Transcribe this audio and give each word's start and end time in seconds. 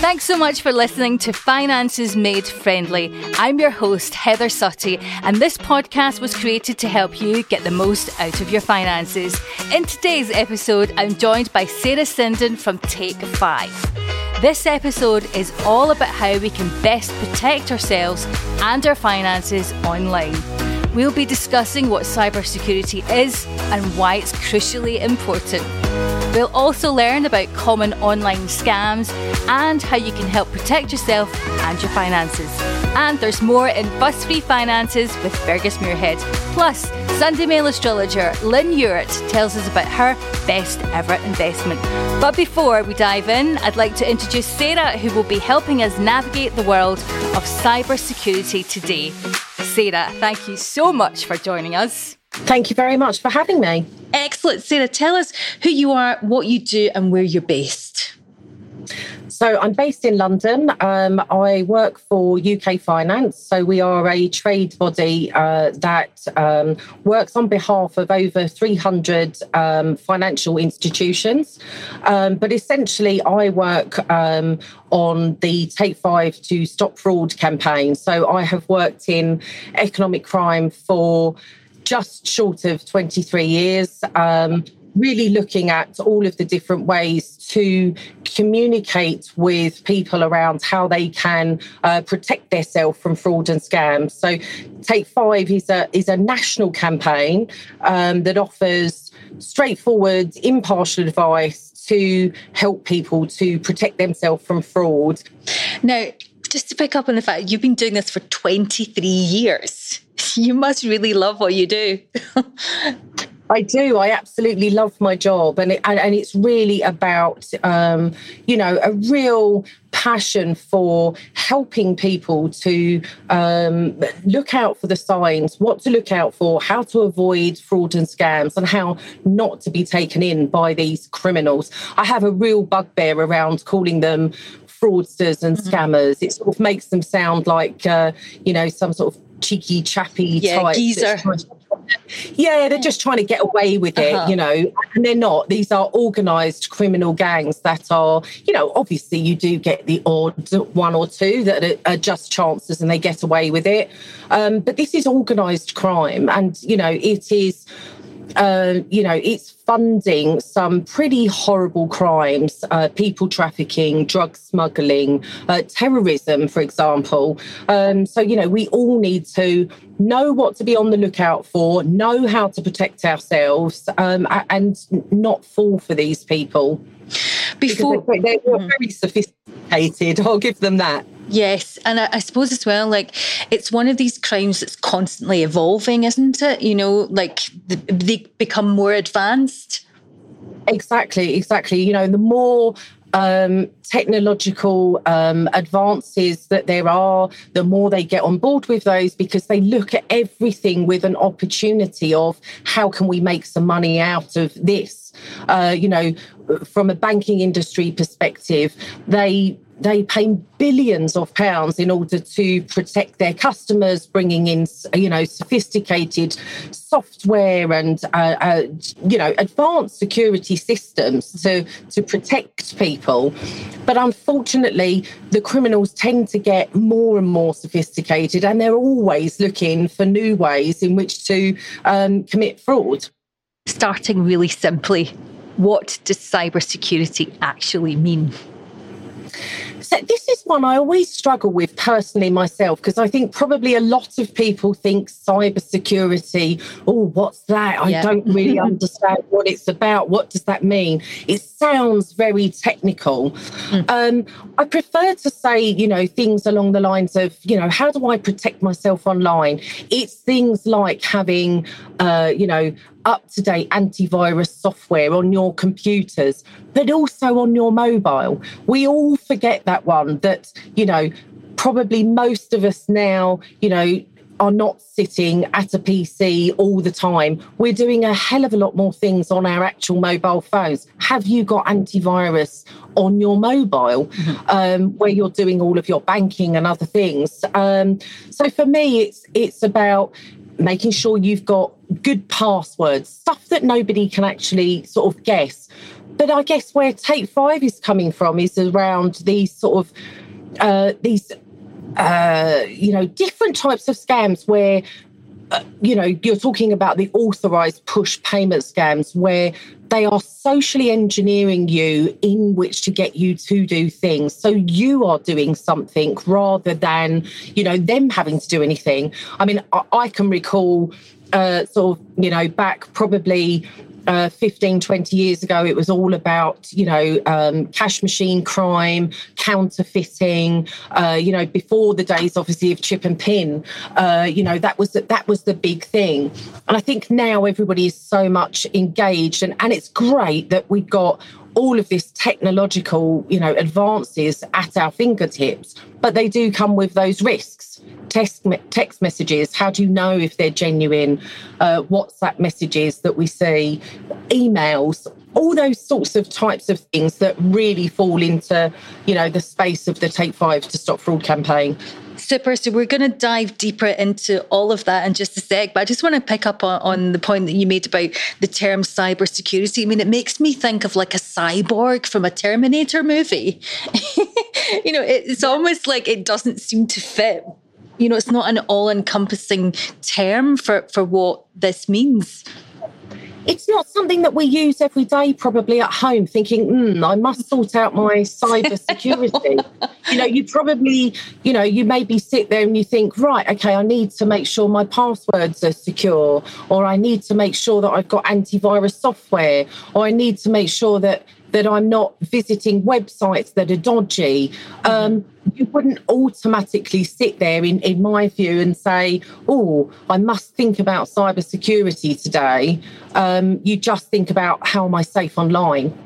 Thanks 0.00 0.24
so 0.24 0.38
much 0.38 0.62
for 0.62 0.72
listening 0.72 1.18
to 1.18 1.32
Finances 1.34 2.16
Made 2.16 2.46
Friendly. 2.46 3.12
I'm 3.34 3.60
your 3.60 3.68
host, 3.68 4.14
Heather 4.14 4.48
Suttie, 4.48 4.98
and 5.22 5.36
this 5.36 5.58
podcast 5.58 6.20
was 6.22 6.34
created 6.34 6.78
to 6.78 6.88
help 6.88 7.20
you 7.20 7.42
get 7.42 7.64
the 7.64 7.70
most 7.70 8.18
out 8.18 8.40
of 8.40 8.50
your 8.50 8.62
finances. 8.62 9.38
In 9.74 9.84
today's 9.84 10.30
episode, 10.30 10.90
I'm 10.96 11.14
joined 11.16 11.52
by 11.52 11.66
Sarah 11.66 12.04
Sinden 12.04 12.56
from 12.56 12.78
Take 12.78 13.18
5. 13.18 14.40
This 14.40 14.64
episode 14.64 15.26
is 15.36 15.52
all 15.66 15.90
about 15.90 16.08
how 16.08 16.38
we 16.38 16.48
can 16.48 16.68
best 16.82 17.12
protect 17.16 17.70
ourselves 17.70 18.26
and 18.62 18.86
our 18.86 18.94
finances 18.94 19.74
online. 19.84 20.34
We'll 20.94 21.12
be 21.12 21.26
discussing 21.26 21.90
what 21.90 22.04
cybersecurity 22.04 23.06
is 23.14 23.44
and 23.70 23.84
why 23.98 24.14
it's 24.14 24.32
crucially 24.32 25.02
important. 25.02 26.19
We'll 26.32 26.50
also 26.54 26.92
learn 26.92 27.26
about 27.26 27.52
common 27.54 27.92
online 27.94 28.46
scams 28.46 29.12
and 29.48 29.82
how 29.82 29.96
you 29.96 30.12
can 30.12 30.28
help 30.28 30.50
protect 30.52 30.92
yourself 30.92 31.28
and 31.62 31.80
your 31.82 31.90
finances. 31.90 32.48
And 32.94 33.18
there's 33.18 33.42
more 33.42 33.68
in 33.68 33.86
Fuss 33.98 34.24
Free 34.24 34.40
Finances 34.40 35.16
with 35.24 35.34
Fergus 35.34 35.78
Muirhead. 35.78 36.18
Plus, 36.54 36.88
Sunday 37.18 37.46
Mail 37.46 37.66
astrologer 37.66 38.32
Lynne 38.44 38.72
Ewart 38.72 39.08
tells 39.28 39.56
us 39.56 39.66
about 39.68 39.88
her 39.88 40.14
best 40.46 40.80
ever 40.92 41.14
investment. 41.26 41.82
But 42.20 42.36
before 42.36 42.84
we 42.84 42.94
dive 42.94 43.28
in, 43.28 43.58
I'd 43.58 43.76
like 43.76 43.96
to 43.96 44.08
introduce 44.08 44.46
Sarah, 44.46 44.96
who 44.98 45.12
will 45.14 45.24
be 45.24 45.38
helping 45.38 45.82
us 45.82 45.98
navigate 45.98 46.54
the 46.54 46.62
world 46.62 46.98
of 47.34 47.44
cybersecurity 47.44 48.68
today. 48.68 49.10
Sarah, 49.10 50.10
thank 50.20 50.46
you 50.46 50.56
so 50.56 50.92
much 50.92 51.24
for 51.24 51.36
joining 51.36 51.74
us. 51.74 52.19
Thank 52.30 52.70
you 52.70 52.76
very 52.76 52.96
much 52.96 53.20
for 53.20 53.28
having 53.28 53.60
me. 53.60 53.86
Excellent. 54.12 54.62
Sarah, 54.62 54.88
tell 54.88 55.16
us 55.16 55.32
who 55.62 55.70
you 55.70 55.92
are, 55.92 56.18
what 56.20 56.46
you 56.46 56.60
do, 56.60 56.90
and 56.94 57.12
where 57.12 57.22
you're 57.22 57.42
based. 57.42 58.14
So 59.28 59.58
I'm 59.58 59.72
based 59.72 60.04
in 60.04 60.18
London. 60.18 60.70
Um, 60.80 61.22
I 61.30 61.62
work 61.62 61.98
for 61.98 62.38
UK 62.38 62.80
Finance. 62.80 63.36
So 63.36 63.64
we 63.64 63.80
are 63.80 64.06
a 64.08 64.28
trade 64.28 64.76
body 64.78 65.32
uh, 65.32 65.70
that 65.78 66.26
um, 66.36 66.76
works 67.04 67.36
on 67.36 67.48
behalf 67.48 67.96
of 67.96 68.10
over 68.10 68.46
300 68.46 69.38
um, 69.54 69.96
financial 69.96 70.58
institutions. 70.58 71.58
Um, 72.02 72.34
but 72.36 72.52
essentially, 72.52 73.22
I 73.22 73.48
work 73.50 73.98
um, 74.10 74.58
on 74.90 75.36
the 75.36 75.68
Take 75.68 75.96
Five 75.96 76.40
to 76.42 76.66
Stop 76.66 76.98
Fraud 76.98 77.36
campaign. 77.38 77.94
So 77.94 78.28
I 78.28 78.42
have 78.42 78.68
worked 78.68 79.08
in 79.08 79.40
economic 79.74 80.24
crime 80.24 80.70
for 80.70 81.34
just 81.90 82.24
short 82.24 82.64
of 82.64 82.84
23 82.84 83.44
years. 83.44 84.04
Um, 84.14 84.64
really 84.94 85.28
looking 85.28 85.70
at 85.70 85.98
all 85.98 86.24
of 86.24 86.36
the 86.36 86.44
different 86.44 86.86
ways 86.86 87.36
to 87.48 87.92
communicate 88.24 89.32
with 89.36 89.82
people 89.84 90.22
around 90.22 90.62
how 90.62 90.86
they 90.86 91.08
can 91.08 91.58
uh, 91.82 92.00
protect 92.02 92.50
themselves 92.50 92.96
from 92.96 93.16
fraud 93.16 93.48
and 93.48 93.60
scams. 93.60 94.12
So, 94.12 94.36
Take 94.82 95.06
Five 95.06 95.50
is 95.50 95.68
a 95.68 95.88
is 95.92 96.08
a 96.08 96.16
national 96.16 96.70
campaign 96.70 97.48
um, 97.80 98.22
that 98.22 98.38
offers 98.38 99.10
straightforward, 99.38 100.36
impartial 100.44 101.08
advice 101.08 101.70
to 101.86 102.32
help 102.52 102.84
people 102.84 103.26
to 103.26 103.58
protect 103.58 103.98
themselves 103.98 104.44
from 104.44 104.62
fraud. 104.62 105.22
Now, 105.82 106.06
just 106.50 106.68
to 106.68 106.74
pick 106.74 106.94
up 106.94 107.08
on 107.08 107.16
the 107.16 107.22
fact 107.22 107.50
you've 107.50 107.60
been 107.60 107.74
doing 107.74 107.94
this 107.94 108.10
for 108.10 108.20
23 108.20 109.06
years, 109.06 109.79
you 110.36 110.54
must 110.54 110.84
really 110.84 111.14
love 111.14 111.40
what 111.40 111.54
you 111.54 111.66
do. 111.66 111.98
I 113.50 113.62
do. 113.62 113.96
I 113.98 114.10
absolutely 114.10 114.70
love 114.70 114.98
my 115.00 115.16
job, 115.16 115.58
and 115.58 115.72
it, 115.72 115.80
and, 115.82 115.98
and 115.98 116.14
it's 116.14 116.36
really 116.36 116.82
about 116.82 117.50
um, 117.64 118.12
you 118.46 118.56
know 118.56 118.78
a 118.82 118.92
real 118.92 119.64
passion 119.90 120.54
for 120.54 121.14
helping 121.34 121.96
people 121.96 122.48
to 122.48 123.02
um, 123.28 124.00
look 124.24 124.54
out 124.54 124.78
for 124.78 124.86
the 124.86 124.94
signs, 124.94 125.58
what 125.58 125.80
to 125.80 125.90
look 125.90 126.12
out 126.12 126.32
for, 126.32 126.62
how 126.62 126.84
to 126.84 127.00
avoid 127.00 127.58
fraud 127.58 127.96
and 127.96 128.06
scams, 128.06 128.56
and 128.56 128.68
how 128.68 128.96
not 129.24 129.60
to 129.62 129.70
be 129.70 129.84
taken 129.84 130.22
in 130.22 130.46
by 130.46 130.72
these 130.72 131.08
criminals. 131.08 131.72
I 131.96 132.04
have 132.04 132.22
a 132.22 132.30
real 132.30 132.62
bugbear 132.62 133.18
around 133.18 133.64
calling 133.64 133.98
them 133.98 134.30
fraudsters 134.68 135.42
and 135.42 135.56
mm-hmm. 135.56 135.68
scammers. 135.68 136.18
It 136.22 136.34
sort 136.34 136.54
of 136.54 136.60
makes 136.60 136.86
them 136.86 137.02
sound 137.02 137.48
like 137.48 137.84
uh, 137.84 138.12
you 138.44 138.52
know 138.52 138.68
some 138.68 138.92
sort 138.92 139.16
of 139.16 139.20
cheeky 139.40 139.82
chappy 139.82 140.24
yeah, 140.24 140.60
type. 140.60 140.76
Geezer 140.76 141.16
yeah, 142.34 142.68
they're 142.68 142.78
just 142.78 143.00
trying 143.00 143.16
to 143.16 143.24
get 143.24 143.42
away 143.42 143.78
with 143.78 143.98
it, 143.98 144.14
uh-huh. 144.14 144.28
you 144.28 144.36
know, 144.36 144.72
and 144.94 145.04
they're 145.04 145.14
not. 145.14 145.48
These 145.48 145.72
are 145.72 145.90
organized 145.92 146.70
criminal 146.70 147.12
gangs 147.12 147.60
that 147.60 147.90
are, 147.90 148.22
you 148.44 148.52
know, 148.52 148.72
obviously 148.74 149.18
you 149.18 149.34
do 149.34 149.58
get 149.58 149.86
the 149.86 150.02
odd 150.06 150.52
one 150.74 150.94
or 150.94 151.06
two 151.06 151.44
that 151.44 151.64
are, 151.64 151.92
are 151.92 151.96
just 151.96 152.30
chances 152.30 152.80
and 152.80 152.90
they 152.90 152.98
get 152.98 153.22
away 153.22 153.50
with 153.50 153.66
it. 153.66 153.90
Um, 154.30 154.60
but 154.60 154.76
this 154.76 154.94
is 154.94 155.06
organized 155.06 155.74
crime 155.74 156.28
and, 156.28 156.60
you 156.62 156.76
know, 156.76 156.90
it 156.90 157.30
is 157.32 157.66
uh, 158.36 158.80
you 158.90 159.02
know, 159.02 159.20
it's 159.22 159.50
funding 159.50 160.40
some 160.40 160.84
pretty 160.84 161.26
horrible 161.26 161.88
crimes, 161.88 162.64
uh, 162.70 162.88
people 162.94 163.28
trafficking, 163.28 164.06
drug 164.06 164.36
smuggling, 164.36 165.24
uh, 165.48 165.62
terrorism, 165.68 166.48
for 166.48 166.60
example. 166.60 167.38
Um, 167.68 168.06
so, 168.06 168.20
you 168.20 168.36
know, 168.36 168.48
we 168.48 168.68
all 168.68 168.98
need 168.98 169.26
to 169.26 169.68
know 169.98 170.32
what 170.32 170.56
to 170.56 170.64
be 170.64 170.76
on 170.76 170.90
the 170.90 170.96
lookout 170.96 171.46
for, 171.46 171.82
know 171.84 172.26
how 172.26 172.48
to 172.48 172.62
protect 172.62 173.04
ourselves, 173.04 173.88
um, 173.98 174.26
and 174.48 174.86
not 175.10 175.44
fall 175.44 175.78
for 175.78 175.94
these 175.94 176.24
people. 176.24 176.80
Before 177.58 178.02
they're, 178.06 178.20
they're 178.22 178.38
mm. 178.38 178.70
very 178.78 178.90
sophisticated, 178.90 180.20
I'll 180.26 180.38
give 180.38 180.60
them 180.60 180.76
that. 180.78 181.06
Yes, 181.28 181.78
and 181.84 182.00
I, 182.00 182.08
I, 182.12 182.18
suppose 182.18 182.50
as 182.50 182.66
well, 182.66 182.88
like 182.88 183.14
it's 183.52 183.70
one 183.70 183.86
of 183.86 183.96
these 183.96 184.18
crimes 184.18 184.60
that's 184.60 184.74
constantly 184.74 185.44
evolving, 185.44 186.04
isn't 186.04 186.42
it? 186.42 186.60
You 186.60 186.74
know, 186.74 187.06
like 187.10 187.40
the, 187.68 187.76
they 187.76 188.26
become 188.38 188.68
more 188.68 188.92
advanced. 188.92 189.86
Exactly, 190.66 191.34
exactly. 191.36 191.80
You 191.82 191.92
know, 191.92 192.06
the 192.08 192.18
more 192.18 192.74
um, 193.12 193.68
technological 193.82 195.02
um, 195.06 195.48
advances 195.52 196.46
that 196.48 196.66
there 196.66 196.88
are, 196.88 197.28
the 197.54 197.64
more 197.64 197.90
they 197.90 198.04
get 198.04 198.22
on 198.22 198.38
board 198.38 198.66
with 198.66 198.84
those 198.84 199.14
because 199.14 199.46
they 199.46 199.60
look 199.60 199.94
at 199.94 200.04
everything 200.10 200.86
with 200.86 201.04
an 201.04 201.16
opportunity 201.16 202.14
of 202.14 202.40
how 202.64 202.88
can 202.88 203.06
we 203.06 203.20
make 203.20 203.44
some 203.44 203.66
money 203.66 204.00
out 204.00 204.36
of 204.36 204.54
this. 204.54 205.12
Uh, 205.48 205.74
you 205.76 205.88
know, 205.88 206.14
from 206.64 206.90
a 206.90 206.94
banking 206.94 207.40
industry 207.40 207.90
perspective, 207.92 208.74
they 209.06 209.58
they 209.80 210.02
pay 210.02 210.34
billions 210.58 211.16
of 211.16 211.32
pounds 211.34 211.78
in 211.78 211.90
order 211.90 212.18
to 212.18 212.62
protect 212.64 213.18
their 213.18 213.32
customers, 213.32 214.06
bringing 214.06 214.46
in, 214.46 214.66
you 214.94 215.08
know, 215.08 215.24
sophisticated 215.24 216.36
software 216.70 217.72
and, 217.72 218.04
uh, 218.12 218.36
uh, 218.40 218.62
you 219.08 219.16
know, 219.16 219.34
advanced 219.38 219.98
security 219.98 220.56
systems 220.56 221.32
to, 221.42 221.64
to 221.90 222.02
protect 222.02 222.78
people. 222.78 223.34
But 223.86 223.96
unfortunately, 223.96 225.04
the 225.30 225.40
criminals 225.40 225.94
tend 225.94 226.28
to 226.28 226.38
get 226.38 226.74
more 226.74 227.18
and 227.18 227.26
more 227.26 227.54
sophisticated 227.54 228.44
and 228.44 228.60
they're 228.60 228.74
always 228.74 229.40
looking 229.40 229.88
for 229.88 230.04
new 230.04 230.36
ways 230.36 230.82
in 230.82 230.94
which 230.94 231.24
to 231.26 231.56
um, 231.84 232.24
commit 232.24 232.60
fraud. 232.60 233.08
Starting 233.66 234.24
really 234.24 234.48
simply, 234.48 235.06
what 235.56 235.98
does 236.04 236.18
cybersecurity 236.18 237.32
actually 237.40 237.96
mean? 237.96 238.32
So 239.82 239.96
this 240.06 240.28
is 240.28 240.42
one 240.44 240.64
I 240.64 240.76
always 240.76 241.12
struggle 241.12 241.50
with 241.52 241.74
personally 241.76 242.30
myself 242.30 242.80
because 242.80 242.98
I 242.98 243.08
think 243.08 243.32
probably 243.32 243.74
a 243.74 243.80
lot 243.80 244.18
of 244.18 244.34
people 244.34 244.74
think 244.74 245.10
cybersecurity. 245.10 246.62
Oh, 246.86 247.06
what's 247.06 247.40
that? 247.42 247.80
I 247.80 247.88
yeah. 247.88 248.02
don't 248.02 248.26
really 248.26 248.58
understand 248.70 249.18
what 249.30 249.46
it's 249.46 249.68
about. 249.68 250.10
What 250.10 250.30
does 250.30 250.44
that 250.44 250.62
mean? 250.64 251.02
It 251.26 251.42
sounds 251.42 252.12
very 252.12 252.50
technical. 252.50 253.32
Mm. 253.70 253.90
Um, 253.90 254.26
I 254.58 254.64
prefer 254.64 255.14
to 255.14 255.30
say, 255.30 255.60
you 255.60 255.86
know, 255.86 256.06
things 256.06 256.46
along 256.46 256.72
the 256.72 256.80
lines 256.80 257.16
of, 257.16 257.36
you 257.42 257.58
know, 257.58 257.68
how 257.68 257.90
do 257.90 258.06
I 258.08 258.18
protect 258.18 258.62
myself 258.62 259.06
online? 259.06 259.60
It's 259.90 260.14
things 260.14 260.66
like 260.66 261.02
having, 261.02 261.66
uh, 261.98 262.32
you 262.36 262.46
know, 262.46 262.74
up 263.04 263.28
to 263.30 263.42
date 263.42 263.68
antivirus 263.70 264.50
software 264.50 265.12
on 265.12 265.32
your 265.32 265.54
computers, 265.54 266.44
but 266.74 266.90
also 266.90 267.38
on 267.38 267.54
your 267.54 267.72
mobile. 267.72 268.40
We 268.66 268.86
all 268.86 269.16
forget 269.16 269.64
that 269.70 269.86
one 269.86 270.18
that, 270.18 270.52
you 270.74 270.84
know, 270.84 271.10
probably 271.56 272.02
most 272.02 272.52
of 272.52 272.64
us 272.64 272.88
now, 272.88 273.40
you 273.60 273.68
know, 273.68 273.86
are 274.40 274.50
not 274.50 274.80
sitting 274.80 275.44
at 275.52 275.74
a 275.74 275.78
PC 275.78 276.54
all 276.56 276.80
the 276.80 276.90
time. 276.90 277.40
We're 277.58 277.74
doing 277.74 278.04
a 278.04 278.14
hell 278.14 278.44
of 278.46 278.54
a 278.54 278.56
lot 278.56 278.74
more 278.74 278.92
things 278.92 279.30
on 279.30 279.44
our 279.44 279.62
actual 279.62 280.00
mobile 280.00 280.40
phones. 280.40 280.86
Have 280.98 281.26
you 281.26 281.44
got 281.44 281.66
antivirus 281.66 282.64
on 282.96 283.20
your 283.20 283.38
mobile 283.38 284.06
mm-hmm. 284.06 284.48
um, 284.48 284.96
where 284.98 285.10
you're 285.10 285.30
doing 285.30 285.60
all 285.60 285.78
of 285.78 285.88
your 285.88 286.00
banking 286.00 286.56
and 286.56 286.66
other 286.66 286.86
things? 286.86 287.44
Um, 287.54 287.98
so 288.30 288.48
for 288.48 288.64
me, 288.64 289.02
it's 289.02 289.26
it's 289.34 289.62
about 289.62 290.14
making 290.58 290.90
sure 290.90 291.18
you've 291.18 291.44
got 291.44 291.72
good 292.02 292.26
passwords, 292.28 293.08
stuff 293.08 293.46
that 293.48 293.62
nobody 293.62 294.08
can 294.08 294.24
actually 294.24 294.84
sort 294.84 295.14
of 295.14 295.22
guess. 295.22 295.68
But 296.20 296.30
I 296.30 296.42
guess 296.42 296.74
where 296.74 296.92
Take 296.92 297.30
Five 297.30 297.62
is 297.62 297.80
coming 297.80 298.12
from 298.12 298.38
is 298.38 298.58
around 298.58 299.14
these 299.24 299.50
sort 299.50 299.86
of 299.86 299.92
uh, 300.60 300.92
these 301.00 301.32
uh, 301.96 302.64
you 302.68 302.92
know 302.92 303.06
different 303.06 303.56
types 303.56 303.88
of 303.88 303.96
scams 303.96 304.46
where 304.46 304.82
uh, 305.50 305.64
you 305.80 305.96
know, 305.96 306.04
you're 306.22 306.36
talking 306.36 306.72
about 306.72 306.98
the 306.98 307.10
authorized 307.14 307.84
push 307.86 308.22
payment 308.22 308.62
scams 308.62 309.16
where 309.16 309.52
they 309.88 310.04
are 310.04 310.20
socially 310.20 310.90
engineering 310.90 311.68
you 311.68 312.16
in 312.22 312.54
which 312.54 312.82
to 312.82 312.90
get 312.90 313.16
you 313.16 313.34
to 313.34 313.66
do 313.66 313.90
things. 313.90 314.32
So 314.34 314.50
you 314.50 315.04
are 315.06 315.18
doing 315.18 315.54
something 315.54 316.16
rather 316.26 316.74
than, 316.74 317.24
you 317.56 317.64
know, 317.64 317.78
them 317.78 318.10
having 318.10 318.38
to 318.38 318.46
do 318.46 318.62
anything. 318.62 319.12
I 319.40 319.44
mean, 319.46 319.60
I, 319.72 319.82
I 319.92 320.08
can 320.08 320.28
recall 320.28 320.92
uh, 321.32 321.64
sort 321.64 321.98
of, 321.98 322.22
you 322.22 322.30
know, 322.30 322.46
back 322.46 322.92
probably 322.92 323.68
uh, 324.06 324.28
15, 324.28 324.80
20 324.80 325.16
years 325.16 325.42
ago, 325.42 325.64
it 325.64 325.76
was 325.76 325.88
all 325.88 326.14
about, 326.14 326.72
you 326.72 326.86
know, 326.86 327.20
um, 327.26 327.66
cash 327.68 328.02
machine 328.02 328.44
crime, 328.44 329.10
counterfeiting, 329.36 330.68
uh, 330.92 331.18
you 331.20 331.32
know, 331.32 331.46
before 331.46 331.94
the 331.94 332.04
days, 332.04 332.36
obviously, 332.36 332.72
of 332.72 332.80
chip 332.80 333.04
and 333.04 333.18
pin, 333.18 333.64
uh, 333.96 334.28
you 334.30 334.42
know, 334.42 334.58
that 334.58 334.78
was, 334.78 334.90
the, 334.92 335.02
that 335.02 335.26
was 335.28 335.44
the 335.44 335.54
big 335.54 335.84
thing. 335.84 336.30
And 336.68 336.76
I 336.76 336.80
think 336.80 337.10
now 337.10 337.44
everybody 337.44 337.86
is 337.86 337.94
so 337.94 338.28
much 338.28 338.66
engaged 338.74 339.42
and, 339.42 339.54
and 339.60 339.72
it's 339.72 339.88
great 339.88 340.50
that 340.50 340.68
we've 340.68 340.88
got 340.88 341.20
all 341.54 341.78
of 341.78 341.88
this 341.88 342.12
technological, 342.12 343.24
you 343.28 343.40
know, 343.40 343.54
advances 343.54 344.44
at 344.54 344.76
our 344.76 344.90
fingertips, 344.90 345.74
but 346.00 346.14
they 346.14 346.28
do 346.28 346.52
come 346.52 346.76
with 346.76 346.94
those 346.94 347.22
risks. 347.22 347.80
Text, 348.08 348.46
text 348.70 349.00
messages, 349.00 349.54
how 349.54 349.70
do 349.70 349.82
you 349.82 349.88
know 349.88 350.16
if 350.16 350.36
they're 350.36 350.50
genuine? 350.50 351.20
Uh, 351.60 351.82
WhatsApp 351.82 352.38
messages 352.38 353.00
that 353.00 353.16
we 353.16 353.26
see, 353.26 353.80
emails, 354.28 355.06
all 355.34 355.54
those 355.54 355.80
sorts 355.80 356.16
of 356.16 356.28
types 356.28 356.68
of 356.68 356.80
things 356.92 357.18
that 357.18 357.36
really 357.38 357.88
fall 357.88 358.22
into, 358.22 358.72
you 359.06 359.14
know, 359.14 359.28
the 359.28 359.40
space 359.40 359.86
of 359.86 360.00
the 360.00 360.08
Take 360.08 360.34
Five 360.34 360.66
to 360.68 360.78
Stop 360.78 361.00
Fraud 361.00 361.22
campaign. 361.22 361.76
Super. 362.16 362.54
So 362.56 362.70
we're 362.70 362.86
going 362.86 363.00
to 363.00 363.16
dive 363.16 363.56
deeper 363.56 363.86
into 363.86 364.42
all 364.44 364.72
of 364.72 364.84
that 364.84 365.06
in 365.06 365.14
just 365.14 365.36
a 365.36 365.40
sec. 365.40 365.72
But 365.72 365.80
I 365.80 365.84
just 365.84 366.02
want 366.02 366.14
to 366.14 366.20
pick 366.20 366.46
up 366.46 366.62
on, 366.62 366.80
on 366.82 367.12
the 367.12 367.18
point 367.18 367.46
that 367.46 367.52
you 367.52 367.66
made 367.66 367.86
about 367.86 368.10
the 368.40 368.46
term 368.46 368.82
cybersecurity. 368.82 369.82
I 369.82 369.86
mean, 369.86 370.00
it 370.00 370.06
makes 370.06 370.38
me 370.38 370.52
think 370.52 370.84
of 370.84 370.96
like 370.96 371.14
a 371.14 371.18
cyborg 371.18 372.06
from 372.06 372.24
a 372.24 372.30
Terminator 372.30 373.02
movie. 373.02 373.60
you 374.84 374.92
know, 374.92 375.02
it's 375.02 375.42
almost 375.42 375.86
like 375.86 376.08
it 376.08 376.24
doesn't 376.24 376.60
seem 376.60 376.86
to 376.88 377.00
fit. 377.00 377.44
You 377.98 378.08
know, 378.08 378.16
it's 378.16 378.30
not 378.30 378.48
an 378.48 378.58
all-encompassing 378.60 379.72
term 380.02 380.56
for 380.56 380.86
for 380.92 381.04
what 381.04 381.44
this 381.54 381.88
means 381.88 382.44
it's 383.50 383.68
not 383.68 383.88
something 383.88 384.22
that 384.22 384.32
we 384.32 384.44
use 384.44 384.80
every 384.80 385.04
day, 385.04 385.32
probably 385.32 385.80
at 385.80 385.90
home, 385.90 386.24
thinking, 386.24 386.68
mm, 386.68 387.06
I 387.06 387.16
must 387.16 387.48
sort 387.48 387.74
out 387.74 387.94
my 387.94 388.18
cyber 388.18 388.78
security. 388.78 389.58
you 390.10 390.18
know, 390.18 390.24
you 390.24 390.44
probably, 390.44 391.14
you 391.42 391.52
know, 391.52 391.62
you 391.62 391.84
maybe 391.84 392.20
sit 392.20 392.48
there 392.48 392.62
and 392.62 392.76
you 392.76 392.84
think, 392.84 393.18
right, 393.18 393.48
okay, 393.48 393.74
I 393.74 393.82
need 393.82 394.12
to 394.12 394.24
make 394.24 394.46
sure 394.46 394.68
my 394.68 394.84
passwords 394.84 395.64
are 395.64 395.72
secure, 395.72 396.44
or 396.68 396.84
I 396.84 396.96
need 396.96 397.22
to 397.24 397.34
make 397.34 397.56
sure 397.56 397.82
that 397.82 397.90
I've 397.90 398.08
got 398.08 398.24
antivirus 398.24 398.94
software, 398.94 399.66
or 399.94 400.06
I 400.06 400.12
need 400.12 400.38
to 400.38 400.50
make 400.50 400.68
sure 400.68 401.00
that 401.00 401.24
that 401.52 401.66
I'm 401.66 401.88
not 401.88 402.14
visiting 402.20 402.82
websites 402.82 403.54
that 403.54 403.70
are 403.70 403.76
dodgy. 403.76 404.52
Um, 404.84 405.24
you 405.54 405.64
wouldn't 405.66 405.98
automatically 406.08 407.04
sit 407.04 407.38
there, 407.38 407.64
in, 407.64 407.80
in 407.80 408.02
my 408.02 408.28
view, 408.28 408.60
and 408.60 408.76
say, 408.76 409.20
oh, 409.48 409.90
I 410.08 410.18
must 410.18 410.54
think 410.54 410.78
about 410.78 411.08
cybersecurity 411.08 412.20
today. 412.22 412.80
Um, 413.14 413.60
you 413.64 413.76
just 413.76 414.10
think 414.10 414.30
about 414.30 414.66
how 414.66 414.84
am 414.86 414.94
I 414.94 415.02
safe 415.02 415.38
online? 415.38 415.96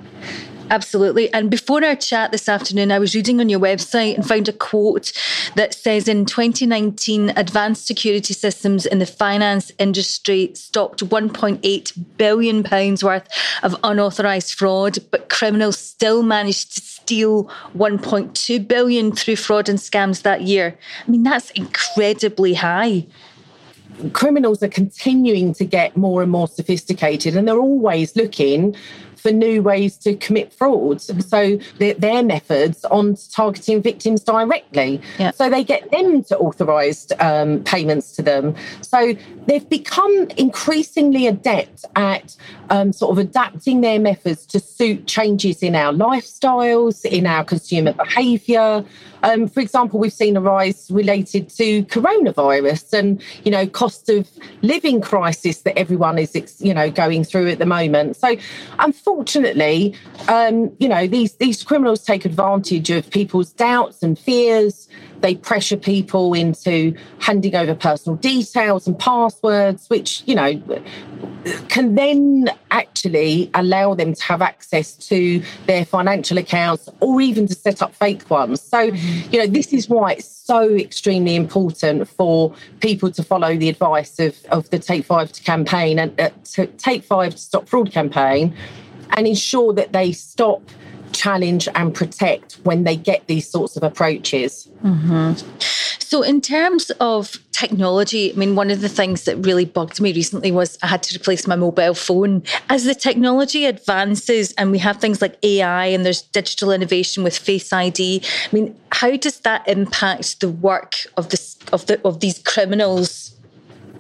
Absolutely. 0.71 1.33
And 1.33 1.51
before 1.51 1.85
our 1.85 1.95
chat 1.95 2.33
this 2.33 2.49
afternoon, 2.49 2.91
I 2.91 2.99
was 2.99 3.15
reading 3.15 3.41
on 3.41 3.49
your 3.49 3.61
website 3.61 4.15
and 4.15 4.27
found 4.27 4.49
a 4.49 4.53
quote 4.53 5.13
that 5.57 5.75
says 5.75 6.09
in 6.09 6.25
2019, 6.25 7.33
advanced 7.37 7.87
security 7.87 8.33
systems 8.33 8.87
in 8.87 8.99
the 8.99 9.07
finance 9.07 9.73
industry 9.79 10.53
stopped 10.55 11.05
1.8 11.05 12.17
billion 12.17 12.63
pounds 12.63 13.05
worth 13.05 13.29
of 13.63 13.77
unauthorized 13.85 14.55
fraud, 14.55 14.99
but 15.11 15.29
criminals 15.29 15.79
still 15.79 16.23
managed 16.23 16.75
to 16.75 16.81
steal 16.81 17.45
1.2 17.77 18.67
billion 18.67 19.13
through 19.13 19.37
fraud 19.37 19.69
and 19.69 19.79
scams 19.79 20.23
that 20.23 20.43
year. 20.43 20.79
I 21.07 21.11
mean, 21.11 21.23
that's 21.23 21.51
incredibly 21.51 22.55
high 22.55 23.07
criminals 24.13 24.61
are 24.61 24.69
continuing 24.69 25.55
to 25.55 25.65
get 25.65 25.97
more 25.97 26.21
and 26.21 26.31
more 26.31 26.49
sophisticated 26.49 27.37
and 27.37 27.47
they're 27.47 27.61
always 27.61 28.17
looking 28.17 28.75
for 29.25 29.33
new 29.33 29.63
ways 29.63 29.97
to 29.97 30.15
commit 30.17 30.53
fraud. 30.53 31.01
So 31.01 31.59
their, 31.79 31.95
their 31.95 32.23
methods 32.23 32.85
on 32.85 33.17
targeting 33.33 33.81
victims 33.81 34.23
directly. 34.23 35.01
Yeah. 35.19 35.31
So 35.31 35.49
they 35.49 35.65
get 35.65 35.91
them 35.91 36.23
to 36.25 36.37
authorised 36.37 37.15
um, 37.21 37.65
payments 37.65 38.13
to 38.17 38.23
them. 38.23 38.55
So 38.83 39.15
they've 39.47 39.67
become 39.67 40.29
increasingly 40.37 41.27
adept 41.27 41.87
at 41.97 42.37
um, 42.69 42.93
sort 42.93 43.13
of 43.13 43.19
adapting 43.19 43.81
their 43.81 43.99
methods 43.99 44.45
to 44.49 44.61
suit 44.61 45.07
changes 45.07 45.63
in 45.63 45.75
our 45.75 45.95
lifestyles, 45.95 47.07
in 47.07 47.27
our 47.27 47.45
consumer 47.45 47.95
behaviour. 47.95 48.85
Um, 49.25 49.49
for 49.49 49.61
example, 49.61 49.99
we've 49.99 50.13
seen 50.13 50.37
a 50.37 50.41
rise 50.41 50.91
related 50.91 51.49
to 51.51 51.83
coronavirus 51.85 52.93
and 52.93 53.23
you 53.45 53.51
know 53.51 53.67
cost 53.67 54.11
of 54.11 54.29
living 54.61 55.01
crisis 55.01 55.63
that 55.63 55.77
everyone 55.79 56.19
is 56.19 56.35
you 56.61 56.75
know 56.75 56.91
going 56.91 57.25
through 57.25 57.49
at 57.49 57.59
the 57.59 57.67
moment. 57.67 58.17
So, 58.17 58.37
unfortunately, 58.79 59.97
um, 60.29 60.71
you 60.79 60.89
know 60.89 61.07
these 61.07 61.33
these 61.37 61.63
criminals 61.63 62.05
take 62.05 62.27
advantage 62.27 62.91
of 62.91 63.11
people's 63.11 63.51
doubts 63.51 64.03
and 64.03 64.19
fears. 64.19 64.89
They 65.21 65.37
pressure 65.37 65.79
people 65.79 66.35
into 66.35 66.95
handing 67.19 67.55
over 67.57 67.75
personal 67.75 68.17
details 68.17 68.87
and 68.87 68.99
passwords, 68.99 69.89
which 69.89 70.23
you 70.27 70.35
know 70.35 70.61
can 71.69 71.95
then 71.95 72.51
actually 72.71 73.51
allow 73.55 73.95
them 73.95 74.15
to 74.15 74.23
have 74.25 74.43
access 74.43 74.95
to 75.09 75.43
their 75.67 75.85
financial 75.85 76.39
accounts 76.39 76.89
or 77.01 77.21
even 77.21 77.47
to 77.47 77.55
set 77.55 77.83
up 77.83 77.95
fake 77.95 78.29
ones. 78.31 78.61
So, 78.61 78.91
mm-hmm. 78.91 79.14
You 79.31 79.39
know, 79.39 79.47
this 79.47 79.73
is 79.73 79.89
why 79.89 80.13
it's 80.13 80.29
so 80.29 80.75
extremely 80.75 81.37
important 81.37 82.09
for 82.09 82.55
people 82.81 83.11
to 83.13 83.23
follow 83.23 83.57
the 83.57 83.69
advice 83.69 84.19
of, 84.19 84.37
of 84.47 84.69
the 84.71 84.79
Take 84.79 85.05
Five 85.05 85.33
to 85.33 85.43
campaign 85.43 85.99
and 85.99 86.19
uh, 86.21 86.31
to 86.53 86.67
Take 86.67 87.05
Five 87.05 87.33
to 87.33 87.39
Stop 87.39 87.69
Fraud 87.69 87.91
campaign 87.91 88.55
and 89.11 89.27
ensure 89.27 89.73
that 89.73 89.93
they 89.93 90.13
stop 90.13 90.63
challenge 91.15 91.69
and 91.75 91.95
protect 91.95 92.55
when 92.65 92.85
they 92.85 92.97
get 92.97 93.27
these 93.27 93.49
sorts 93.49 93.77
of 93.77 93.83
approaches. 93.83 94.69
Mm-hmm. 94.85 95.33
So, 95.99 96.23
in 96.23 96.41
terms 96.41 96.91
of 97.01 97.39
technology, 97.53 98.33
I 98.33 98.37
mean, 98.37 98.57
one 98.57 98.71
of 98.71 98.81
the 98.81 98.89
things 98.89 99.25
that 99.25 99.37
really 99.37 99.65
bugged 99.65 100.01
me 100.01 100.13
recently 100.13 100.53
was 100.53 100.79
I 100.83 100.89
had 100.89 101.03
to 101.05 101.19
replace 101.19 101.47
my 101.47 101.57
mobile 101.57 101.95
phone. 101.95 102.43
As 102.69 102.85
the 102.85 102.95
technology 102.95 103.65
advances 103.65 104.53
and 104.59 104.71
we 104.71 104.79
have 104.79 104.99
things 104.99 105.23
like 105.23 105.39
AI 105.43 105.87
and 105.87 106.05
there's 106.05 106.23
digital 106.23 106.73
innovation 106.73 107.25
with 107.25 107.37
Face 107.37 107.73
ID, 107.73 108.23
I 108.25 108.55
mean, 108.55 108.77
how 108.93 109.17
does 109.17 109.41
that 109.41 109.67
impact 109.67 110.41
the 110.41 110.51
work 110.51 110.95
of 111.17 111.31
this 111.31 111.57
of 111.73 111.87
the 111.87 112.01
of 112.07 112.21
these 112.21 112.39
criminals 112.41 113.24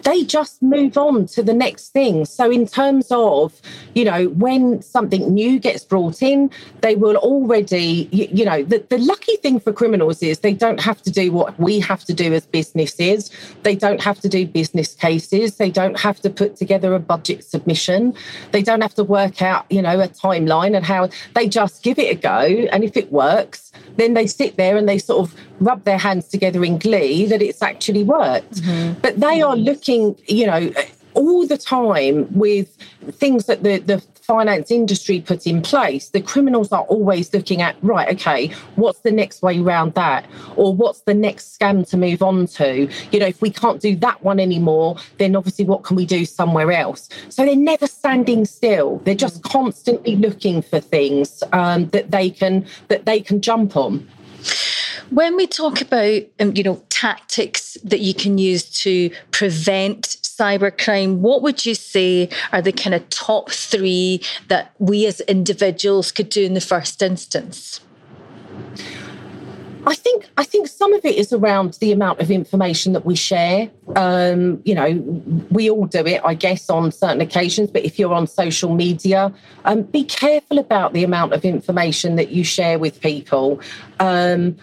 they 0.05 0.23
just 0.23 0.63
move 0.63 0.97
on 0.97 1.27
to 1.27 1.43
the 1.43 1.55
next 1.55 1.89
thing. 1.89 2.25
So, 2.25 2.51
in 2.51 2.67
terms 2.67 3.09
of, 3.11 3.61
you 3.95 4.05
know, 4.05 4.29
when 4.29 4.83
something 4.83 5.33
new 5.33 5.59
gets 5.59 5.85
brought 5.85 6.23
in, 6.23 6.51
they 6.83 6.95
will 6.95 7.17
already, 7.17 8.09
you, 8.13 8.29
you 8.31 8.45
know, 8.45 8.63
the, 8.63 8.85
the 8.89 8.99
lucky 8.99 9.37
thing 9.37 9.59
for 9.59 9.73
criminals 9.73 10.23
is 10.23 10.41
they 10.41 10.53
don't 10.53 10.81
have 10.81 11.03
to 11.03 11.11
do 11.11 11.33
what 11.33 11.59
we 11.59 11.81
have 11.81 12.05
to 12.05 12.15
do 12.15 12.33
as 12.33 12.47
businesses. 12.47 13.31
They 13.63 13.75
don't 13.75 14.03
have 14.03 14.21
to 14.21 14.29
do 14.29 14.47
business 14.47 14.95
cases. 14.95 15.57
They 15.57 15.71
don't 15.71 15.99
have 15.99 16.21
to 16.21 16.31
put 16.31 16.57
together 16.57 16.95
a 16.95 17.01
budget 17.01 17.45
submission. 17.45 18.15
They 18.53 18.63
don't 18.63 18.83
have 18.83 18.95
to 18.95 19.05
work 19.05 19.43
out, 19.43 19.67
you 19.71 19.83
know, 19.83 20.01
a 20.01 20.09
timeline 20.09 20.77
and 20.77 20.85
how 20.85 21.09
they 21.35 21.49
just 21.49 21.83
give 21.83 21.99
it 21.99 22.11
a 22.17 22.21
go. 22.21 22.41
And 22.73 22.85
if 22.85 22.97
it 22.97 23.11
works, 23.11 23.73
then 23.97 24.15
they 24.15 24.27
sit 24.27 24.57
there 24.57 24.77
and 24.77 24.89
they 24.89 24.99
sort 24.99 25.29
of 25.29 25.35
rub 25.61 25.85
their 25.85 25.99
hands 25.99 26.29
together 26.29 26.65
in 26.65 26.79
glee 26.79 27.27
that 27.27 27.41
it's 27.41 27.63
actually 27.63 28.05
worked. 28.05 28.55
Mm-hmm. 28.55 29.01
But 29.01 29.21
they 29.21 29.41
are 29.41 29.57
looking, 29.57 29.94
you 30.27 30.47
know, 30.47 30.73
all 31.15 31.47
the 31.47 31.59
time 31.59 32.27
with 32.37 32.77
things 33.13 33.47
that 33.47 33.63
the, 33.63 33.79
the 33.79 34.01
finance 34.21 34.71
industry 34.71 35.21
put 35.21 35.47
in 35.47 35.63
place, 35.63 36.09
the 36.11 36.21
criminals 36.21 36.73
are 36.73 36.83
always 36.83 37.33
looking 37.33 37.63
at, 37.63 37.77
right, 37.83 38.09
okay, 38.15 38.49
what's 38.77 39.01
the 39.01 39.11
next 39.11 39.43
way 39.43 39.61
around 39.61 39.95
that? 39.95 40.27
Or 40.57 40.75
what's 40.75 41.01
the 41.03 41.15
next 41.15 41.59
scam 41.59 41.89
to 41.91 41.97
move 41.97 42.23
on 42.23 42.47
to? 42.59 42.89
You 43.13 43.21
know, 43.21 43.27
if 43.27 43.41
we 43.41 43.51
can't 43.51 43.81
do 43.81 43.95
that 43.97 44.23
one 44.23 44.41
anymore, 44.41 44.97
then 45.19 45.37
obviously 45.37 45.65
what 45.65 45.85
can 45.85 45.97
we 45.97 46.07
do 46.07 46.25
somewhere 46.25 46.73
else? 46.73 47.09
So 47.29 47.45
they're 47.45 47.55
never 47.57 47.87
standing 47.87 48.45
still. 48.45 48.99
They're 49.05 49.15
just 49.15 49.43
constantly 49.43 50.17
looking 50.17 50.63
for 50.63 50.81
things 50.81 51.43
um, 51.53 51.89
that 51.91 52.11
they 52.11 52.31
can 52.31 52.67
that 52.89 53.05
they 53.05 53.21
can 53.21 53.41
jump 53.41 53.77
on. 53.77 54.09
When 55.11 55.37
we 55.37 55.47
talk 55.47 55.81
about, 55.81 56.23
um, 56.41 56.53
you 56.55 56.63
know, 56.63 56.83
tactics 56.89 57.77
that 57.85 58.01
you 58.01 58.15
can 58.15 58.39
use 58.39 58.65
to 58.83 59.11
prevent 59.31 60.17
cybercrime, 60.23 61.19
what 61.19 61.43
would 61.43 61.67
you 61.67 61.75
say 61.75 62.29
are 62.53 62.63
the 62.63 62.73
kind 62.73 62.95
of 62.95 63.09
top 63.11 63.51
three 63.51 64.21
that 64.49 64.73
we 64.79 65.07
as 65.07 65.21
individuals 65.23 66.11
could 66.11 66.29
do 66.29 66.43
in 66.43 66.55
the 66.55 66.61
first 66.61 67.03
instance? 67.03 67.81
I 69.87 69.95
think 69.95 70.29
I 70.39 70.45
think 70.45 70.69
some 70.69 70.95
of 70.95 71.05
it 71.05 71.15
is 71.17 71.33
around 71.33 71.75
the 71.75 71.93
amount 71.93 72.21
of 72.21 72.31
information 72.31 72.95
that 72.95 73.05
we 73.05 73.15
share. 73.15 73.71
Um, 73.97 74.63
you 74.65 74.75
know, 74.75 74.93
we 75.51 75.71
all 75.71 75.85
do 75.85 76.07
it, 76.07 76.23
I 76.25 76.33
guess, 76.35 76.71
on 76.71 76.91
certain 76.91 77.21
occasions. 77.21 77.71
But 77.71 77.85
if 77.85 77.99
you're 77.99 78.15
on 78.15 78.27
social 78.27 78.75
media, 78.75 79.33
um, 79.67 79.83
be 79.83 80.05
careful 80.05 80.59
about 80.59 80.95
the 80.95 81.05
amount 81.05 81.35
of 81.35 81.45
information 81.45 82.17
that 82.17 82.31
you 82.31 82.45
share 82.45 82.79
with 82.79 83.01
people. 83.01 83.61
Um, 84.01 84.57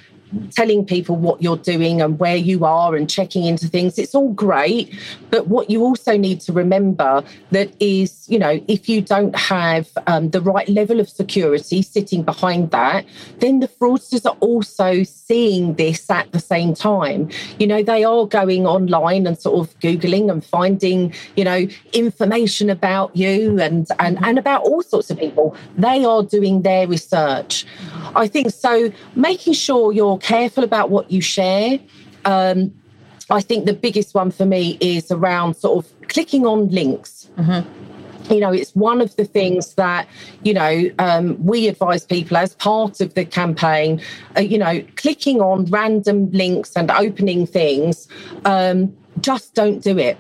telling 0.52 0.86
people 0.86 1.16
what 1.16 1.42
you're 1.42 1.58
doing 1.58 2.02
and 2.02 2.20
where 2.20 2.36
you 2.36 2.66
are 2.66 2.96
and 2.96 3.10
checking 3.10 3.46
into 3.46 3.68
things. 3.68 3.98
It's 3.98 4.16
all 4.16 4.32
great 4.34 4.94
but 5.30 5.48
what 5.48 5.70
you 5.70 5.82
also 5.82 6.18
need 6.18 6.42
to 6.42 6.54
remember 6.54 7.24
that 7.52 7.74
is 7.80 8.30
you 8.30 8.38
know 8.38 8.62
if 8.68 8.88
you 8.88 9.02
don't 9.02 9.36
have 9.36 9.90
um, 10.08 10.30
the 10.30 10.42
right 10.42 10.68
level 10.70 11.00
of 11.00 11.10
security 11.10 11.82
sitting 11.82 12.22
behind 12.22 12.72
that 12.72 13.06
then 13.40 13.60
the 13.60 13.68
fraudsters 13.68 14.26
are 14.26 14.38
also 14.42 15.04
seeing 15.04 15.76
this 15.76 16.10
at 16.10 16.32
the 16.32 16.40
same 16.40 16.74
time. 16.74 17.30
You 17.60 17.68
know 17.68 17.82
they 17.82 18.04
are 18.04 18.26
going 18.28 18.68
online 18.68 19.26
and 19.26 19.38
sort 19.38 19.68
of 19.68 19.80
googling 19.80 20.30
and 20.30 20.44
finding 20.44 21.14
you 21.36 21.44
know 21.44 21.68
information 21.94 22.70
about 22.70 23.16
you 23.16 23.60
and 23.60 23.88
and, 24.00 24.24
and 24.24 24.38
about 24.38 24.64
all 24.64 24.84
sorts 24.84 25.10
of 25.10 25.18
people. 25.18 25.56
They 25.78 26.04
are 26.04 26.24
doing 26.24 26.62
their 26.64 26.88
research 26.88 27.66
i 28.16 28.28
think 28.28 28.52
so 28.52 28.92
making 29.16 29.54
sure 29.54 29.92
you're 29.92 30.18
careful 30.18 30.64
about 30.64 30.90
what 30.90 31.12
you 31.12 31.22
share. 31.22 31.80
Um, 32.26 32.74
I 33.30 33.42
think 33.42 33.66
the 33.66 33.74
biggest 33.74 34.14
one 34.14 34.30
for 34.30 34.46
me 34.46 34.78
is 34.82 35.12
around 35.12 35.56
sort 35.56 35.86
of 35.86 36.08
clicking 36.08 36.46
on 36.46 36.70
links. 36.70 37.30
Mm-hmm 37.38 37.88
you 38.30 38.40
know 38.40 38.54
it's 38.54 38.74
one 38.76 39.02
of 39.02 39.16
the 39.16 39.26
things 39.26 39.74
that 39.74 40.08
you 40.44 40.54
know 40.54 40.90
um, 41.00 41.44
we 41.44 41.68
advise 41.68 42.06
people 42.06 42.38
as 42.38 42.54
part 42.56 43.02
of 43.02 43.14
the 43.16 43.26
campaign 43.26 44.00
uh, 44.38 44.42
you 44.42 44.60
know 44.60 44.82
clicking 44.96 45.42
on 45.42 45.66
random 45.66 46.30
links 46.32 46.74
and 46.76 46.92
opening 46.92 47.48
things 47.48 48.08
um, 48.46 48.96
just 49.20 49.56
don't 49.56 49.84
do 49.84 49.98
it 49.98 50.18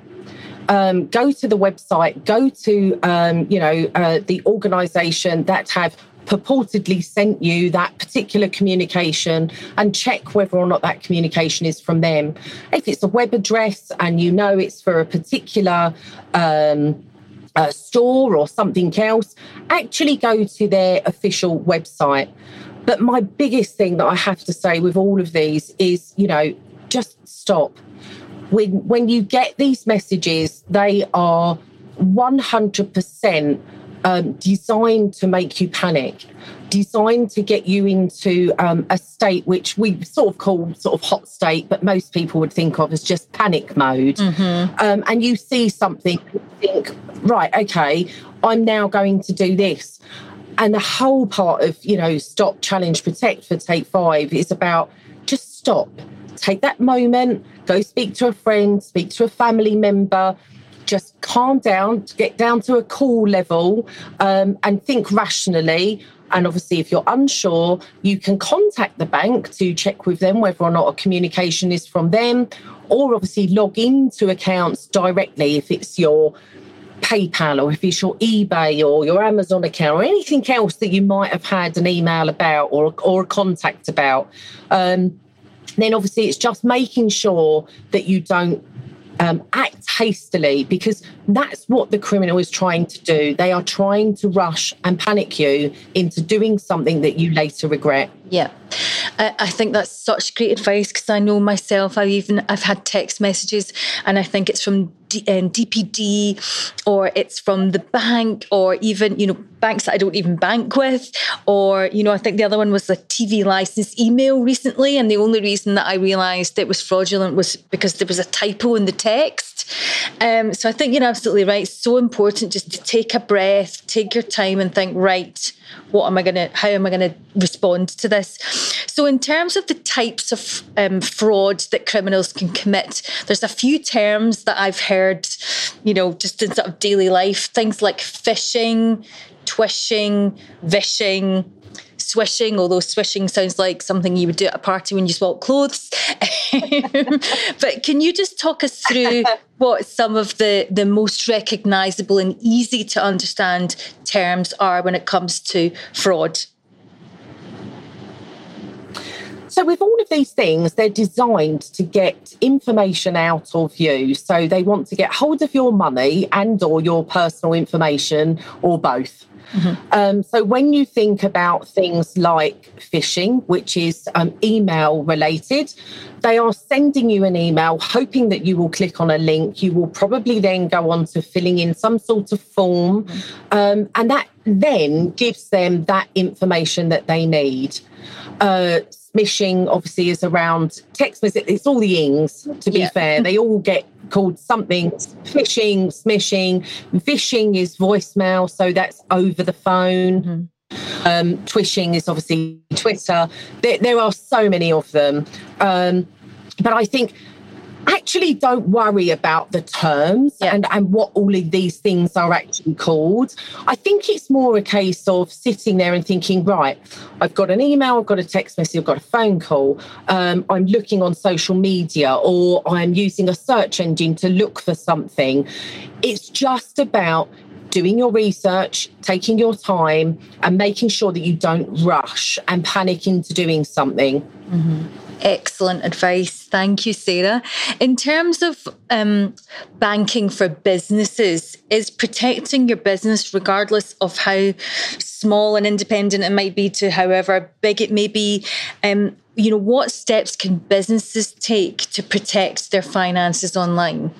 um, 0.67 1.07
go 1.07 1.31
to 1.31 1.47
the 1.47 1.57
website 1.57 2.25
go 2.25 2.49
to 2.49 2.99
um, 3.03 3.45
you 3.51 3.59
know 3.59 3.89
uh, 3.95 4.19
the 4.25 4.41
organization 4.47 5.43
that 5.43 5.69
have 5.69 5.95
purportedly 6.25 7.03
sent 7.03 7.41
you 7.41 7.69
that 7.71 7.97
particular 7.97 8.47
communication 8.47 9.51
and 9.77 9.93
check 9.93 10.35
whether 10.35 10.57
or 10.57 10.65
not 10.65 10.81
that 10.81 11.03
communication 11.03 11.65
is 11.65 11.79
from 11.79 12.01
them. 12.01 12.35
If 12.71 12.87
it's 12.87 13.03
a 13.03 13.07
web 13.07 13.33
address 13.33 13.91
and 13.99 14.19
you 14.21 14.31
know 14.31 14.57
it's 14.57 14.81
for 14.81 14.99
a 14.99 15.05
particular 15.05 15.93
um, 16.33 17.03
store 17.69 18.35
or 18.35 18.47
something 18.47 18.97
else, 18.97 19.35
actually 19.69 20.17
go 20.17 20.43
to 20.43 20.67
their 20.67 21.01
official 21.05 21.59
website. 21.59 22.31
But 22.85 22.99
my 22.99 23.21
biggest 23.21 23.77
thing 23.77 23.97
that 23.97 24.05
I 24.05 24.15
have 24.15 24.43
to 24.45 24.53
say 24.53 24.79
with 24.79 24.97
all 24.97 25.21
of 25.21 25.33
these 25.33 25.73
is, 25.77 26.13
you 26.17 26.27
know, 26.27 26.55
just 26.89 27.15
stop. 27.27 27.77
When 28.49 28.85
when 28.87 29.07
you 29.07 29.21
get 29.21 29.55
these 29.57 29.87
messages, 29.87 30.63
they 30.69 31.05
are 31.13 31.57
100% 31.99 33.59
um, 34.03 34.33
designed 34.33 35.13
to 35.15 35.27
make 35.27 35.61
you 35.61 35.69
panic, 35.69 36.25
designed 36.69 37.29
to 37.31 37.41
get 37.41 37.67
you 37.67 37.85
into 37.85 38.53
um, 38.59 38.85
a 38.89 38.97
state 38.97 39.45
which 39.45 39.77
we 39.77 40.03
sort 40.03 40.29
of 40.29 40.37
call 40.37 40.73
sort 40.73 40.93
of 40.93 41.07
hot 41.07 41.27
state, 41.27 41.69
but 41.69 41.83
most 41.83 42.13
people 42.13 42.39
would 42.39 42.53
think 42.53 42.79
of 42.79 42.91
as 42.91 43.03
just 43.03 43.31
panic 43.31 43.77
mode. 43.77 44.15
Mm-hmm. 44.15 44.75
Um, 44.79 45.03
and 45.07 45.23
you 45.23 45.35
see 45.35 45.69
something, 45.69 46.19
you 46.33 46.41
think, 46.59 46.95
right, 47.23 47.53
okay, 47.55 48.11
I'm 48.43 48.65
now 48.65 48.87
going 48.87 49.21
to 49.23 49.33
do 49.33 49.55
this. 49.55 49.99
And 50.57 50.73
the 50.73 50.79
whole 50.79 51.27
part 51.27 51.63
of, 51.63 51.77
you 51.83 51.97
know, 51.97 52.17
stop, 52.17 52.61
challenge, 52.61 53.03
protect 53.03 53.45
for 53.45 53.57
Take 53.57 53.85
Five 53.87 54.33
is 54.33 54.51
about 54.51 54.91
just 55.25 55.57
stop, 55.57 55.89
take 56.35 56.61
that 56.61 56.79
moment, 56.79 57.45
go 57.65 57.81
speak 57.81 58.15
to 58.15 58.27
a 58.27 58.33
friend, 58.33 58.83
speak 58.83 59.11
to 59.11 59.23
a 59.23 59.29
family 59.29 59.75
member, 59.75 60.35
just 60.91 61.19
calm 61.21 61.57
down, 61.59 62.05
get 62.17 62.37
down 62.37 62.59
to 62.59 62.75
a 62.75 62.83
cool 62.83 63.27
level, 63.27 63.87
um, 64.19 64.59
and 64.63 64.83
think 64.83 65.09
rationally. 65.09 66.05
And 66.31 66.45
obviously, 66.45 66.79
if 66.79 66.91
you're 66.91 67.03
unsure, 67.07 67.79
you 68.01 68.19
can 68.19 68.37
contact 68.37 68.97
the 68.97 69.05
bank 69.05 69.51
to 69.53 69.73
check 69.73 70.05
with 70.05 70.19
them 70.19 70.41
whether 70.41 70.63
or 70.63 70.69
not 70.69 70.87
a 70.89 70.93
communication 70.93 71.71
is 71.71 71.87
from 71.87 72.11
them, 72.11 72.49
or 72.89 73.15
obviously 73.15 73.47
log 73.47 73.79
into 73.79 74.29
accounts 74.29 74.87
directly 74.87 75.55
if 75.55 75.71
it's 75.71 75.97
your 75.97 76.33
PayPal 76.99 77.63
or 77.63 77.71
if 77.71 77.83
it's 77.83 78.01
your 78.01 78.15
eBay 78.17 78.85
or 78.85 79.05
your 79.05 79.23
Amazon 79.23 79.63
account 79.63 79.95
or 79.95 80.03
anything 80.03 80.47
else 80.49 80.75
that 80.75 80.89
you 80.89 81.01
might 81.01 81.31
have 81.31 81.45
had 81.45 81.77
an 81.77 81.87
email 81.87 82.27
about 82.29 82.67
or, 82.67 82.93
or 83.01 83.23
a 83.23 83.25
contact 83.25 83.87
about. 83.87 84.29
Um, 84.69 85.19
then 85.77 85.93
obviously 85.93 86.27
it's 86.27 86.37
just 86.37 86.63
making 86.63 87.09
sure 87.09 87.65
that 87.91 88.05
you 88.05 88.19
don't 88.19 88.63
um, 89.21 89.43
act 89.53 89.87
hastily 89.89 90.63
because 90.63 91.03
that's 91.27 91.65
what 91.69 91.91
the 91.91 91.99
criminal 91.99 92.39
is 92.39 92.49
trying 92.49 92.87
to 92.87 92.99
do. 93.03 93.35
They 93.35 93.51
are 93.51 93.61
trying 93.61 94.15
to 94.15 94.27
rush 94.29 94.73
and 94.83 94.99
panic 94.99 95.39
you 95.39 95.71
into 95.93 96.21
doing 96.21 96.57
something 96.57 97.01
that 97.01 97.19
you 97.19 97.31
later 97.31 97.67
regret. 97.67 98.09
Yeah. 98.31 98.49
I 99.19 99.49
think 99.49 99.73
that's 99.73 99.91
such 99.91 100.33
great 100.35 100.51
advice 100.51 100.87
because 100.87 101.09
I 101.09 101.19
know 101.19 101.39
myself. 101.39 101.97
I 101.97 102.05
even 102.05 102.43
I've 102.49 102.63
had 102.63 102.85
text 102.85 103.19
messages, 103.21 103.71
and 104.05 104.17
I 104.17 104.23
think 104.23 104.49
it's 104.49 104.63
from 104.63 104.91
D, 105.09 105.23
um, 105.27 105.49
DPD, 105.49 106.39
or 106.87 107.11
it's 107.13 107.39
from 107.39 107.71
the 107.71 107.79
bank, 107.79 108.47
or 108.51 108.75
even 108.75 109.19
you 109.19 109.27
know 109.27 109.33
banks 109.59 109.85
that 109.85 109.93
I 109.93 109.97
don't 109.97 110.15
even 110.15 110.37
bank 110.37 110.75
with, 110.75 111.11
or 111.45 111.89
you 111.91 112.03
know 112.03 112.11
I 112.11 112.17
think 112.17 112.37
the 112.37 112.43
other 112.43 112.57
one 112.57 112.71
was 112.71 112.89
a 112.89 112.95
TV 112.95 113.43
license 113.45 113.99
email 113.99 114.41
recently, 114.41 114.97
and 114.97 115.11
the 115.11 115.17
only 115.17 115.41
reason 115.41 115.75
that 115.75 115.85
I 115.85 115.95
realised 115.95 116.57
it 116.57 116.67
was 116.67 116.81
fraudulent 116.81 117.35
was 117.35 117.57
because 117.57 117.95
there 117.95 118.07
was 118.07 118.17
a 118.17 118.25
typo 118.25 118.75
in 118.75 118.85
the 118.85 118.91
text. 118.91 119.50
Um, 120.19 120.53
so 120.53 120.69
I 120.69 120.71
think 120.71 120.93
you're 120.93 121.03
absolutely 121.03 121.43
right. 121.43 121.63
It's 121.63 121.73
so 121.73 121.97
important 121.97 122.51
just 122.51 122.71
to 122.71 122.81
take 122.83 123.13
a 123.13 123.19
breath, 123.19 123.85
take 123.87 124.13
your 124.13 124.23
time, 124.23 124.59
and 124.59 124.73
think 124.73 124.93
right 124.95 125.53
what 125.91 126.07
am 126.07 126.17
I 126.17 126.21
going 126.21 126.35
to, 126.35 126.49
how 126.53 126.69
am 126.69 126.85
I 126.85 126.89
going 126.89 127.11
to 127.11 127.15
respond 127.35 127.89
to 127.89 128.07
this? 128.07 128.37
So, 128.87 129.05
in 129.05 129.19
terms 129.19 129.55
of 129.55 129.67
the 129.67 129.73
types 129.73 130.31
of 130.31 130.63
um, 130.77 131.01
fraud 131.01 131.59
that 131.71 131.85
criminals 131.85 132.33
can 132.33 132.49
commit, 132.49 133.09
there's 133.27 133.43
a 133.43 133.47
few 133.47 133.79
terms 133.79 134.43
that 134.45 134.59
I've 134.59 134.79
heard, 134.79 135.27
you 135.83 135.93
know, 135.93 136.13
just 136.13 136.41
in 136.43 136.53
sort 136.53 136.67
of 136.67 136.79
daily 136.79 137.09
life, 137.09 137.45
things 137.47 137.81
like 137.81 137.99
phishing, 137.99 139.05
twishing, 139.61 140.35
vishing, 140.63 141.45
swishing, 141.97 142.57
although 142.57 142.79
swishing 142.79 143.27
sounds 143.27 143.59
like 143.59 143.83
something 143.83 144.17
you 144.17 144.25
would 144.25 144.35
do 144.35 144.47
at 144.47 144.55
a 144.55 144.57
party 144.57 144.95
when 144.95 145.05
you 145.05 145.13
swap 145.13 145.39
clothes. 145.39 145.91
but 147.61 147.83
can 147.83 148.01
you 148.01 148.11
just 148.11 148.39
talk 148.39 148.63
us 148.63 148.81
through 148.81 149.23
what 149.59 149.85
some 149.85 150.15
of 150.15 150.35
the, 150.39 150.65
the 150.71 150.83
most 150.83 151.27
recognizable 151.27 152.17
and 152.17 152.35
easy 152.41 152.83
to 152.83 153.03
understand 153.03 153.75
terms 154.03 154.51
are 154.53 154.81
when 154.81 154.95
it 154.95 155.05
comes 155.05 155.39
to 155.39 155.71
fraud? 155.93 156.39
So, 159.47 159.63
with 159.63 159.81
all 159.81 160.01
of 160.01 160.09
these 160.09 160.31
things, 160.31 160.73
they're 160.73 160.89
designed 160.89 161.61
to 161.73 161.83
get 161.83 162.33
information 162.41 163.15
out 163.15 163.53
of 163.53 163.77
you. 163.79 164.15
So, 164.15 164.47
they 164.47 164.63
want 164.63 164.87
to 164.87 164.95
get 164.95 165.13
hold 165.13 165.41
of 165.41 165.53
your 165.53 165.73
money 165.73 166.27
and/or 166.31 166.81
your 166.81 167.03
personal 167.03 167.53
information, 167.53 168.39
or 168.61 168.79
both. 168.79 169.25
Mm-hmm. 169.51 169.87
Um, 169.91 170.23
so 170.23 170.43
when 170.43 170.73
you 170.73 170.85
think 170.85 171.23
about 171.23 171.67
things 171.67 172.17
like 172.17 172.73
phishing, 172.77 173.43
which 173.47 173.77
is 173.77 174.07
um, 174.15 174.33
email 174.43 175.03
related, 175.03 175.73
they 176.21 176.37
are 176.37 176.53
sending 176.53 177.09
you 177.09 177.23
an 177.25 177.35
email 177.35 177.79
hoping 177.79 178.29
that 178.29 178.45
you 178.45 178.57
will 178.57 178.69
click 178.69 179.01
on 179.01 179.11
a 179.11 179.17
link. 179.17 179.61
You 179.61 179.73
will 179.73 179.87
probably 179.87 180.39
then 180.39 180.67
go 180.67 180.91
on 180.91 181.05
to 181.07 181.21
filling 181.21 181.59
in 181.59 181.73
some 181.73 181.99
sort 181.99 182.31
of 182.31 182.41
form, 182.41 183.05
mm-hmm. 183.05 183.57
um, 183.57 183.89
and 183.95 184.09
that 184.09 184.27
then 184.45 185.11
gives 185.11 185.49
them 185.49 185.85
that 185.85 186.07
information 186.15 186.89
that 186.89 187.07
they 187.07 187.25
need. 187.25 187.79
Uh, 188.39 188.79
smishing 189.15 189.67
obviously 189.67 190.09
is 190.09 190.23
around 190.23 190.81
text 190.93 191.23
message. 191.23 191.45
It's 191.47 191.67
all 191.67 191.79
the 191.79 192.05
ings, 192.05 192.47
to 192.61 192.71
be 192.71 192.79
yeah. 192.79 192.89
fair. 192.89 193.21
They 193.21 193.37
all 193.37 193.59
get 193.59 193.85
called 194.09 194.39
something 194.39 194.91
phishing, 194.91 195.87
smishing. 195.87 196.65
Vishing 196.93 197.55
is 197.55 197.77
voicemail, 197.77 198.49
so 198.49 198.71
that's 198.71 199.03
over 199.11 199.43
the 199.43 199.53
phone. 199.53 200.23
Mm-hmm. 200.23 201.07
Um, 201.07 201.45
twishing 201.45 201.95
is 201.95 202.07
obviously 202.07 202.59
Twitter. 202.75 203.27
There, 203.61 203.77
there, 203.79 203.99
are 203.99 204.11
so 204.11 204.49
many 204.49 204.71
of 204.71 204.89
them. 204.91 205.25
Um, 205.59 206.07
but 206.61 206.73
I 206.73 206.85
think 206.85 207.13
actually 207.87 208.33
don't 208.33 208.69
worry 208.69 209.09
about 209.09 209.51
the 209.51 209.61
terms 209.61 210.37
yeah. 210.41 210.53
and, 210.53 210.65
and 210.71 210.91
what 210.91 211.11
all 211.13 211.33
of 211.35 211.51
these 211.51 211.77
things 211.77 212.15
are 212.15 212.33
actually 212.33 212.75
called. 212.75 213.35
I 213.67 213.75
think 213.75 214.09
it's 214.09 214.29
more 214.29 214.57
a 214.57 214.61
case 214.61 215.07
of 215.07 215.31
sitting 215.31 215.77
there 215.77 215.93
and 215.93 216.05
thinking, 216.05 216.43
right, 216.43 216.77
I've 217.21 217.33
got 217.33 217.49
an 217.49 217.61
email, 217.61 217.99
I've 217.99 218.05
got 218.05 218.19
a 218.19 218.23
text 218.23 218.57
message, 218.57 218.77
I've 218.77 218.85
got 218.85 218.97
a 218.97 219.01
phone 219.01 219.39
call, 219.39 219.79
um, 220.07 220.45
I'm 220.49 220.65
looking 220.65 221.01
on 221.01 221.13
social 221.13 221.55
media, 221.55 222.15
or 222.15 222.61
I'm 222.65 222.93
using 222.93 223.29
a 223.29 223.35
search 223.35 223.79
engine 223.79 224.15
to 224.15 224.29
look 224.29 224.61
for 224.61 224.75
something. 224.75 225.47
It's 226.01 226.29
just 226.29 226.79
about 226.79 227.29
doing 227.71 227.97
your 227.97 228.11
research, 228.11 228.89
taking 229.01 229.39
your 229.39 229.55
time, 229.55 230.19
and 230.43 230.57
making 230.57 230.89
sure 230.89 231.11
that 231.11 231.21
you 231.21 231.33
don't 231.33 231.67
rush 231.83 232.37
and 232.47 232.63
panic 232.63 233.07
into 233.07 233.33
doing 233.33 233.63
something. 233.63 234.21
Mm-hmm. 234.21 234.85
Excellent 235.21 235.85
advice. 235.85 236.43
Thank 236.43 236.85
you, 236.85 236.93
Sarah. 236.93 237.41
In 237.79 237.95
terms 237.95 238.41
of 238.41 238.67
um, 238.89 239.35
banking 239.79 240.29
for 240.29 240.49
businesses, 240.49 241.57
is 241.71 241.89
protecting 241.89 242.67
your 242.67 242.77
business, 242.77 243.33
regardless 243.33 243.93
of 244.01 244.17
how 244.17 244.53
small 244.99 245.55
and 245.55 245.65
independent 245.65 246.23
it 246.23 246.31
might 246.31 246.55
be 246.55 246.69
to 246.69 246.91
however 246.91 247.49
big 247.61 247.81
it 247.81 247.91
may 247.91 248.07
be, 248.07 248.45
um, 248.83 249.15
you 249.35 249.49
know, 249.49 249.57
what 249.57 249.91
steps 249.91 250.35
can 250.35 250.57
businesses 250.57 251.31
take 251.31 251.77
to 251.91 252.03
protect 252.03 252.71
their 252.71 252.81
finances 252.81 253.55
online? 253.55 254.11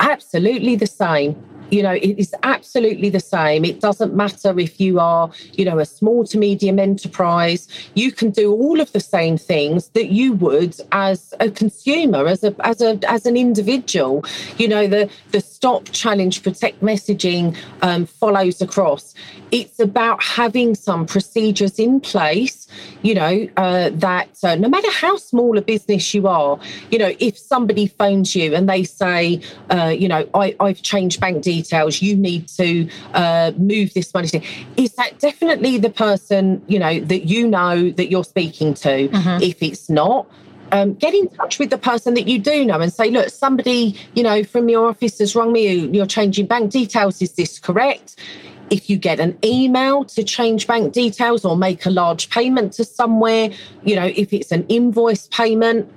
Absolutely 0.00 0.76
the 0.76 0.86
same. 0.86 1.36
You 1.70 1.82
know 1.82 1.92
it 1.92 2.18
is 2.18 2.34
absolutely 2.42 3.08
the 3.08 3.20
same. 3.20 3.64
It 3.64 3.80
doesn't 3.80 4.14
matter 4.14 4.58
if 4.60 4.78
you 4.80 5.00
are 5.00 5.30
you 5.54 5.64
know 5.64 5.78
a 5.78 5.86
small 5.86 6.24
to 6.26 6.38
medium 6.38 6.78
enterprise. 6.78 7.66
You 7.94 8.12
can 8.12 8.30
do 8.30 8.52
all 8.52 8.80
of 8.80 8.92
the 8.92 9.00
same 9.00 9.38
things 9.38 9.88
that 9.94 10.08
you 10.12 10.34
would 10.34 10.76
as 10.92 11.32
a 11.40 11.50
consumer 11.50 12.26
as 12.28 12.44
a 12.44 12.54
as 12.64 12.80
a 12.82 12.98
as 13.08 13.24
an 13.24 13.36
individual. 13.36 14.24
You 14.58 14.68
know 14.68 14.86
the 14.86 15.08
the 15.32 15.40
stop 15.64 15.84
challenge 15.92 16.42
protect 16.42 16.80
messaging 16.82 17.56
um, 17.82 18.04
follows 18.04 18.60
across 18.60 19.14
it's 19.50 19.80
about 19.80 20.22
having 20.22 20.74
some 20.74 21.06
procedures 21.06 21.78
in 21.78 22.00
place 22.00 22.68
you 23.02 23.14
know 23.14 23.48
uh, 23.56 23.88
that 23.94 24.28
uh, 24.42 24.54
no 24.56 24.68
matter 24.68 24.90
how 24.90 25.16
small 25.16 25.56
a 25.56 25.62
business 25.62 26.12
you 26.12 26.26
are 26.28 26.58
you 26.90 26.98
know 26.98 27.12
if 27.18 27.38
somebody 27.38 27.86
phones 27.86 28.36
you 28.36 28.54
and 28.54 28.68
they 28.68 28.84
say 28.84 29.40
uh, 29.70 29.86
you 29.86 30.08
know 30.08 30.28
I, 30.34 30.54
i've 30.60 30.82
changed 30.82 31.20
bank 31.20 31.42
details 31.42 31.64
details, 31.74 32.02
you 32.02 32.16
need 32.16 32.48
to 32.48 32.88
uh, 33.12 33.52
move 33.56 33.94
this 33.94 34.12
money. 34.12 34.28
Is 34.76 34.92
that 34.94 35.18
definitely 35.18 35.78
the 35.78 35.90
person, 35.90 36.62
you 36.66 36.78
know, 36.78 37.00
that 37.00 37.24
you 37.24 37.48
know 37.48 37.90
that 37.90 38.10
you're 38.10 38.24
speaking 38.24 38.74
to? 38.74 39.08
Mm-hmm. 39.08 39.42
If 39.42 39.62
it's 39.62 39.88
not, 39.88 40.26
um, 40.74 40.94
get 40.94 41.14
in 41.14 41.28
touch 41.28 41.60
with 41.60 41.70
the 41.70 41.78
person 41.78 42.14
that 42.14 42.26
you 42.26 42.40
do 42.40 42.64
know 42.64 42.80
and 42.80 42.92
say, 42.92 43.08
look, 43.08 43.28
somebody, 43.28 43.96
you 44.14 44.24
know, 44.24 44.42
from 44.42 44.68
your 44.68 44.88
office 44.88 45.20
has 45.20 45.36
rung 45.36 45.52
me, 45.52 45.86
you're 45.86 46.04
changing 46.04 46.46
bank 46.46 46.72
details. 46.72 47.22
Is 47.22 47.34
this 47.34 47.60
correct? 47.60 48.16
If 48.70 48.90
you 48.90 48.96
get 48.96 49.20
an 49.20 49.38
email 49.44 50.04
to 50.06 50.24
change 50.24 50.66
bank 50.66 50.92
details 50.92 51.44
or 51.44 51.56
make 51.56 51.86
a 51.86 51.90
large 51.90 52.28
payment 52.28 52.72
to 52.72 52.84
somewhere, 52.84 53.50
you 53.84 53.94
know, 53.94 54.06
if 54.16 54.32
it's 54.32 54.50
an 54.50 54.66
invoice 54.68 55.28
payment, 55.28 55.88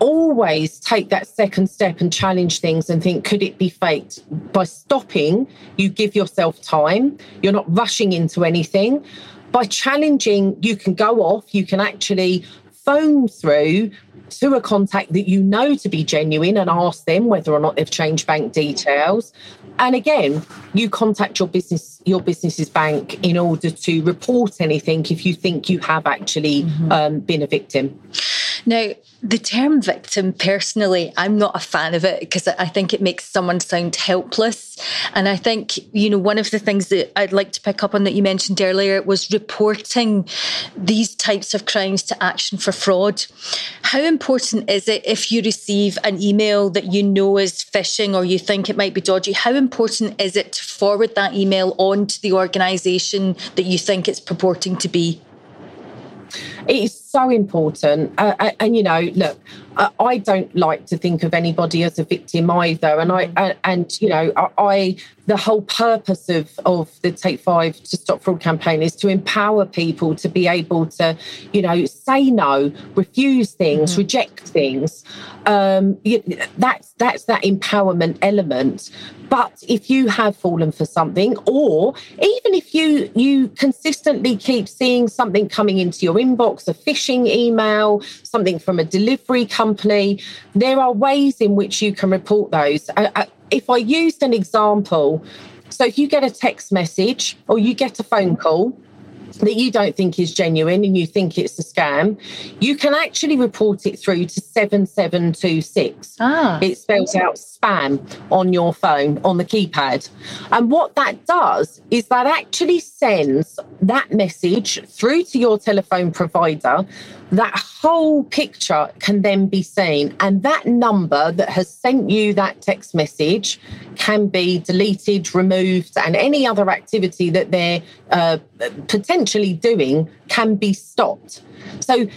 always 0.00 0.80
take 0.80 1.10
that 1.10 1.28
second 1.28 1.70
step 1.70 2.00
and 2.00 2.12
challenge 2.12 2.58
things 2.58 2.90
and 2.90 3.04
think, 3.04 3.24
could 3.24 3.44
it 3.44 3.58
be 3.58 3.68
faked? 3.68 4.24
By 4.52 4.64
stopping, 4.64 5.46
you 5.76 5.88
give 5.88 6.16
yourself 6.16 6.60
time. 6.62 7.16
You're 7.44 7.52
not 7.52 7.72
rushing 7.72 8.12
into 8.12 8.44
anything. 8.44 9.04
By 9.52 9.66
challenging, 9.66 10.56
you 10.62 10.76
can 10.76 10.94
go 10.94 11.22
off, 11.22 11.54
you 11.54 11.66
can 11.66 11.80
actually 11.80 12.44
phone 12.90 13.28
through 13.28 13.90
to 14.30 14.54
a 14.54 14.60
contact 14.60 15.12
that 15.12 15.28
you 15.28 15.42
know 15.42 15.76
to 15.76 15.88
be 15.88 16.02
genuine 16.04 16.56
and 16.56 16.68
ask 16.68 17.04
them 17.04 17.26
whether 17.26 17.52
or 17.52 17.60
not 17.60 17.76
they've 17.76 17.90
changed 17.90 18.26
bank 18.26 18.52
details 18.52 19.32
and 19.78 19.94
again 19.94 20.42
you 20.74 20.88
contact 20.90 21.38
your 21.38 21.48
business 21.48 22.02
your 22.04 22.20
business's 22.20 22.68
bank 22.68 23.22
in 23.24 23.36
order 23.36 23.70
to 23.70 24.02
report 24.02 24.60
anything 24.60 25.04
if 25.06 25.24
you 25.24 25.34
think 25.34 25.68
you 25.68 25.78
have 25.78 26.06
actually 26.06 26.62
mm-hmm. 26.62 26.92
um, 26.92 27.20
been 27.20 27.42
a 27.42 27.46
victim 27.46 27.98
now, 28.66 28.90
the 29.22 29.38
term 29.38 29.82
victim, 29.82 30.32
personally, 30.32 31.12
I'm 31.16 31.38
not 31.38 31.54
a 31.54 31.60
fan 31.60 31.94
of 31.94 32.04
it 32.04 32.20
because 32.20 32.48
I 32.48 32.66
think 32.66 32.92
it 32.92 33.02
makes 33.02 33.24
someone 33.24 33.60
sound 33.60 33.96
helpless. 33.96 34.78
And 35.14 35.28
I 35.28 35.36
think, 35.36 35.78
you 35.94 36.08
know, 36.08 36.18
one 36.18 36.38
of 36.38 36.50
the 36.50 36.58
things 36.58 36.88
that 36.88 37.12
I'd 37.18 37.32
like 37.32 37.52
to 37.52 37.60
pick 37.60 37.82
up 37.82 37.94
on 37.94 38.04
that 38.04 38.12
you 38.12 38.22
mentioned 38.22 38.60
earlier 38.60 39.02
was 39.02 39.30
reporting 39.30 40.26
these 40.76 41.14
types 41.14 41.54
of 41.54 41.66
crimes 41.66 42.02
to 42.04 42.22
action 42.22 42.58
for 42.58 42.72
fraud. 42.72 43.24
How 43.82 44.00
important 44.00 44.70
is 44.70 44.88
it 44.88 45.06
if 45.06 45.30
you 45.30 45.42
receive 45.42 45.98
an 46.04 46.20
email 46.22 46.70
that 46.70 46.92
you 46.92 47.02
know 47.02 47.38
is 47.38 47.64
phishing 47.64 48.14
or 48.14 48.24
you 48.24 48.38
think 48.38 48.70
it 48.70 48.76
might 48.76 48.94
be 48.94 49.00
dodgy? 49.00 49.32
How 49.32 49.52
important 49.52 50.20
is 50.20 50.36
it 50.36 50.52
to 50.54 50.64
forward 50.64 51.14
that 51.14 51.34
email 51.34 51.74
on 51.78 52.06
to 52.06 52.22
the 52.22 52.32
organisation 52.32 53.36
that 53.56 53.64
you 53.64 53.78
think 53.78 54.08
it's 54.08 54.20
purporting 54.20 54.76
to 54.78 54.88
be? 54.88 55.20
It 56.66 56.76
is 56.76 56.99
so 57.10 57.28
important. 57.28 58.12
Uh, 58.18 58.34
uh, 58.38 58.50
and, 58.60 58.76
you 58.76 58.82
know, 58.82 59.00
look, 59.00 59.38
I 59.76 60.18
don't 60.18 60.54
like 60.54 60.86
to 60.86 60.98
think 60.98 61.22
of 61.22 61.32
anybody 61.32 61.84
as 61.84 61.98
a 61.98 62.04
victim 62.04 62.50
either. 62.50 62.98
And 62.98 63.12
I, 63.12 63.30
and, 63.36 63.56
and 63.64 64.00
you 64.00 64.08
know, 64.08 64.32
I, 64.36 64.48
I, 64.58 64.96
the 65.26 65.36
whole 65.36 65.62
purpose 65.62 66.28
of, 66.28 66.50
of 66.66 66.90
the 67.02 67.12
Take 67.12 67.40
Five 67.40 67.76
to 67.76 67.96
Stop 67.96 68.22
Fraud 68.22 68.40
campaign 68.40 68.82
is 68.82 68.96
to 68.96 69.08
empower 69.08 69.64
people 69.64 70.14
to 70.16 70.28
be 70.28 70.48
able 70.48 70.86
to, 70.86 71.16
you 71.52 71.62
know, 71.62 71.86
say 71.86 72.30
no, 72.30 72.72
refuse 72.94 73.52
things, 73.52 73.92
mm-hmm. 73.92 74.00
reject 74.00 74.40
things. 74.40 75.04
Um, 75.46 75.98
that's, 76.58 76.92
that's 76.94 77.24
that 77.24 77.42
empowerment 77.44 78.18
element. 78.22 78.90
But 79.30 79.62
if 79.68 79.88
you 79.88 80.08
have 80.08 80.36
fallen 80.36 80.72
for 80.72 80.84
something, 80.84 81.36
or 81.46 81.94
even 82.14 82.52
if 82.52 82.74
you 82.74 83.08
you 83.14 83.46
consistently 83.46 84.36
keep 84.36 84.68
seeing 84.68 85.06
something 85.06 85.48
coming 85.48 85.78
into 85.78 86.04
your 86.04 86.16
inbox, 86.16 86.66
a 86.66 86.74
phishing 86.74 87.28
email, 87.28 88.00
something 88.24 88.58
from 88.58 88.80
a 88.80 88.84
delivery 88.84 89.46
company, 89.46 89.59
there 90.54 90.78
are 90.80 90.92
ways 90.92 91.40
in 91.40 91.54
which 91.54 91.82
you 91.82 91.92
can 91.92 92.10
report 92.10 92.50
those. 92.50 92.88
Uh, 92.96 93.10
uh, 93.14 93.26
if 93.50 93.68
I 93.68 93.76
used 93.76 94.22
an 94.22 94.32
example, 94.32 95.24
so 95.68 95.84
if 95.84 95.98
you 95.98 96.08
get 96.08 96.24
a 96.24 96.30
text 96.30 96.72
message 96.72 97.36
or 97.48 97.58
you 97.58 97.74
get 97.74 98.00
a 98.00 98.02
phone 98.02 98.36
call 98.36 98.76
that 99.38 99.54
you 99.54 99.70
don't 99.70 99.96
think 99.96 100.18
is 100.18 100.34
genuine 100.34 100.84
and 100.84 100.96
you 100.96 101.06
think 101.06 101.38
it's 101.38 101.58
a 101.58 101.62
scam, 101.62 102.18
you 102.60 102.76
can 102.76 102.94
actually 102.94 103.36
report 103.36 103.86
it 103.86 103.98
through 103.98 104.26
to 104.26 104.40
7726. 104.40 106.16
Ah. 106.20 106.58
It 106.60 106.76
spells 106.76 107.14
out 107.14 107.36
spam 107.36 108.00
on 108.30 108.52
your 108.52 108.74
phone 108.74 109.20
on 109.24 109.38
the 109.38 109.44
keypad. 109.44 110.08
And 110.50 110.70
what 110.70 110.94
that 110.96 111.26
does 111.26 111.80
is 111.90 112.06
that 112.08 112.26
actually 112.26 112.80
sends 112.80 113.58
that 113.82 114.12
message 114.12 114.84
through 114.88 115.24
to 115.24 115.38
your 115.38 115.58
telephone 115.58 116.10
provider. 116.12 116.84
That 117.32 117.54
whole 117.56 118.24
picture 118.24 118.90
can 118.98 119.22
then 119.22 119.46
be 119.46 119.62
seen, 119.62 120.16
and 120.20 120.42
that 120.42 120.66
number 120.66 121.30
that 121.32 121.48
has 121.48 121.68
sent 121.68 122.10
you 122.10 122.34
that 122.34 122.60
text 122.60 122.94
message 122.94 123.60
can 123.94 124.26
be 124.26 124.58
deleted, 124.58 125.34
removed, 125.34 125.96
and 125.96 126.16
any 126.16 126.46
other 126.46 126.68
activity 126.70 127.30
that 127.30 127.52
they're 127.52 127.82
uh, 128.10 128.38
potentially 128.88 129.52
doing 129.52 130.10
can 130.28 130.56
be 130.56 130.72
stopped. 130.72 131.42
So 131.80 132.08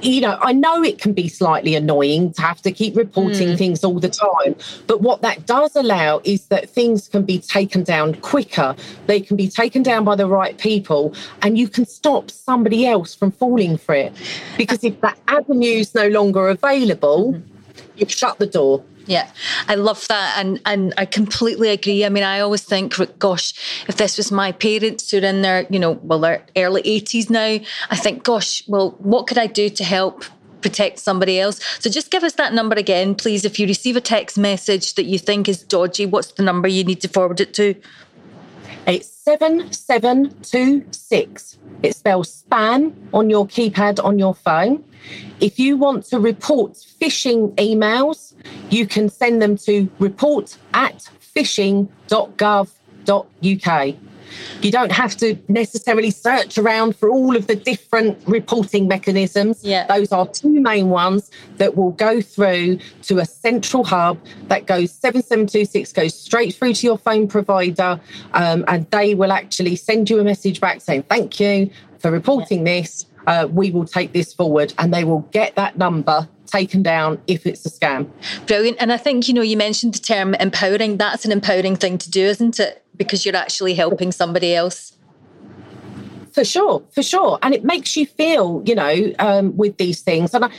you 0.00 0.20
know, 0.20 0.38
I 0.40 0.52
know 0.52 0.82
it 0.82 0.98
can 0.98 1.12
be 1.12 1.28
slightly 1.28 1.74
annoying 1.74 2.32
to 2.32 2.42
have 2.42 2.60
to 2.62 2.72
keep 2.72 2.96
reporting 2.96 3.50
mm. 3.50 3.58
things 3.58 3.84
all 3.84 4.00
the 4.00 4.08
time, 4.08 4.56
but 4.86 5.00
what 5.00 5.22
that 5.22 5.46
does 5.46 5.76
allow 5.76 6.20
is 6.24 6.46
that 6.46 6.68
things 6.68 7.08
can 7.08 7.24
be 7.24 7.38
taken 7.38 7.84
down 7.84 8.14
quicker. 8.16 8.74
They 9.06 9.20
can 9.20 9.36
be 9.36 9.48
taken 9.48 9.82
down 9.82 10.04
by 10.04 10.16
the 10.16 10.26
right 10.26 10.58
people, 10.58 11.14
and 11.42 11.56
you 11.56 11.68
can 11.68 11.86
stop 11.86 12.30
somebody 12.30 12.86
else 12.86 13.14
from 13.14 13.30
falling 13.30 13.76
for 13.76 13.94
it. 13.94 14.12
Because 14.56 14.82
if 14.82 15.00
that 15.00 15.18
avenue 15.28 15.78
is 15.78 15.94
no 15.94 16.08
longer 16.08 16.48
available, 16.48 17.34
mm. 17.34 17.42
you've 17.96 18.12
shut 18.12 18.38
the 18.38 18.46
door. 18.46 18.82
Yeah, 19.08 19.30
I 19.66 19.74
love 19.74 20.06
that, 20.08 20.34
and 20.36 20.60
and 20.66 20.92
I 20.98 21.06
completely 21.06 21.70
agree. 21.70 22.04
I 22.04 22.10
mean, 22.10 22.24
I 22.24 22.40
always 22.40 22.62
think, 22.62 22.94
gosh, 23.18 23.54
if 23.88 23.96
this 23.96 24.18
was 24.18 24.30
my 24.30 24.52
parents 24.52 25.10
who 25.10 25.16
are 25.18 25.24
in 25.24 25.40
their, 25.40 25.66
you 25.70 25.78
know, 25.78 25.92
well, 25.92 26.20
their 26.20 26.44
early 26.56 26.82
eighties 26.84 27.30
now, 27.30 27.58
I 27.90 27.96
think, 27.96 28.22
gosh, 28.22 28.62
well, 28.68 28.90
what 28.98 29.26
could 29.26 29.38
I 29.38 29.46
do 29.46 29.70
to 29.70 29.82
help 29.82 30.24
protect 30.60 30.98
somebody 30.98 31.38
else. 31.38 31.60
So 31.78 31.88
just 31.88 32.10
give 32.10 32.24
us 32.24 32.34
that 32.34 32.52
number 32.52 32.74
again, 32.74 33.14
please. 33.14 33.44
If 33.44 33.58
you 33.58 33.66
receive 33.68 33.96
a 33.96 34.00
text 34.00 34.36
message 34.36 34.94
that 34.94 35.04
you 35.04 35.16
think 35.16 35.48
is 35.48 35.62
dodgy, 35.62 36.04
what's 36.04 36.32
the 36.32 36.42
number 36.42 36.66
you 36.66 36.82
need 36.84 37.00
to 37.02 37.08
forward 37.08 37.40
it 37.40 37.54
to? 37.54 37.74
It's 38.88 39.06
7726. 39.06 41.58
It 41.82 41.94
spells 41.94 42.42
spam 42.42 42.94
on 43.12 43.28
your 43.28 43.46
keypad 43.46 44.02
on 44.02 44.18
your 44.18 44.34
phone. 44.34 44.82
If 45.40 45.58
you 45.58 45.76
want 45.76 46.06
to 46.06 46.18
report 46.18 46.72
phishing 46.72 47.54
emails, 47.56 48.32
you 48.70 48.86
can 48.86 49.10
send 49.10 49.42
them 49.42 49.58
to 49.58 49.90
report 49.98 50.56
at 50.72 51.10
phishing.gov.uk. 51.36 53.94
You 54.62 54.70
don't 54.70 54.92
have 54.92 55.16
to 55.18 55.36
necessarily 55.48 56.10
search 56.10 56.58
around 56.58 56.96
for 56.96 57.08
all 57.08 57.36
of 57.36 57.46
the 57.46 57.54
different 57.54 58.18
reporting 58.26 58.88
mechanisms. 58.88 59.62
Yeah. 59.62 59.86
Those 59.86 60.12
are 60.12 60.26
two 60.26 60.60
main 60.60 60.90
ones 60.90 61.30
that 61.56 61.76
will 61.76 61.92
go 61.92 62.20
through 62.20 62.78
to 63.02 63.18
a 63.18 63.24
central 63.24 63.84
hub 63.84 64.18
that 64.48 64.66
goes 64.66 64.92
7726, 64.92 65.92
goes 65.92 66.18
straight 66.18 66.54
through 66.54 66.74
to 66.74 66.86
your 66.86 66.98
phone 66.98 67.28
provider, 67.28 68.00
um, 68.32 68.64
and 68.68 68.90
they 68.90 69.14
will 69.14 69.32
actually 69.32 69.76
send 69.76 70.10
you 70.10 70.18
a 70.20 70.24
message 70.24 70.60
back 70.60 70.80
saying, 70.80 71.02
Thank 71.04 71.40
you 71.40 71.70
for 71.98 72.10
reporting 72.10 72.66
yeah. 72.66 72.80
this. 72.80 73.06
Uh, 73.28 73.46
we 73.46 73.70
will 73.70 73.84
take 73.84 74.12
this 74.12 74.32
forward, 74.32 74.72
and 74.78 74.92
they 74.92 75.04
will 75.04 75.20
get 75.30 75.54
that 75.54 75.76
number 75.78 76.26
taken 76.46 76.82
down 76.82 77.20
if 77.26 77.46
it's 77.46 77.64
a 77.66 77.70
scam. 77.70 78.08
Brilliant. 78.46 78.78
And 78.80 78.90
I 78.90 78.96
think, 78.96 79.28
you 79.28 79.34
know, 79.34 79.42
you 79.42 79.56
mentioned 79.56 79.94
the 79.94 79.98
term 79.98 80.34
empowering. 80.34 80.96
That's 80.96 81.24
an 81.24 81.30
empowering 81.30 81.76
thing 81.76 81.98
to 81.98 82.10
do, 82.10 82.24
isn't 82.24 82.58
it? 82.58 82.82
Because 82.96 83.26
you're 83.26 83.36
actually 83.36 83.74
helping 83.74 84.12
somebody 84.12 84.54
else. 84.54 84.94
For 86.38 86.44
sure, 86.44 86.84
for 86.92 87.02
sure. 87.02 87.40
And 87.42 87.52
it 87.52 87.64
makes 87.64 87.96
you 87.96 88.06
feel, 88.06 88.62
you 88.64 88.76
know, 88.76 89.12
um, 89.18 89.56
with 89.56 89.76
these 89.76 90.02
things. 90.02 90.34
And 90.34 90.44
I, 90.44 90.50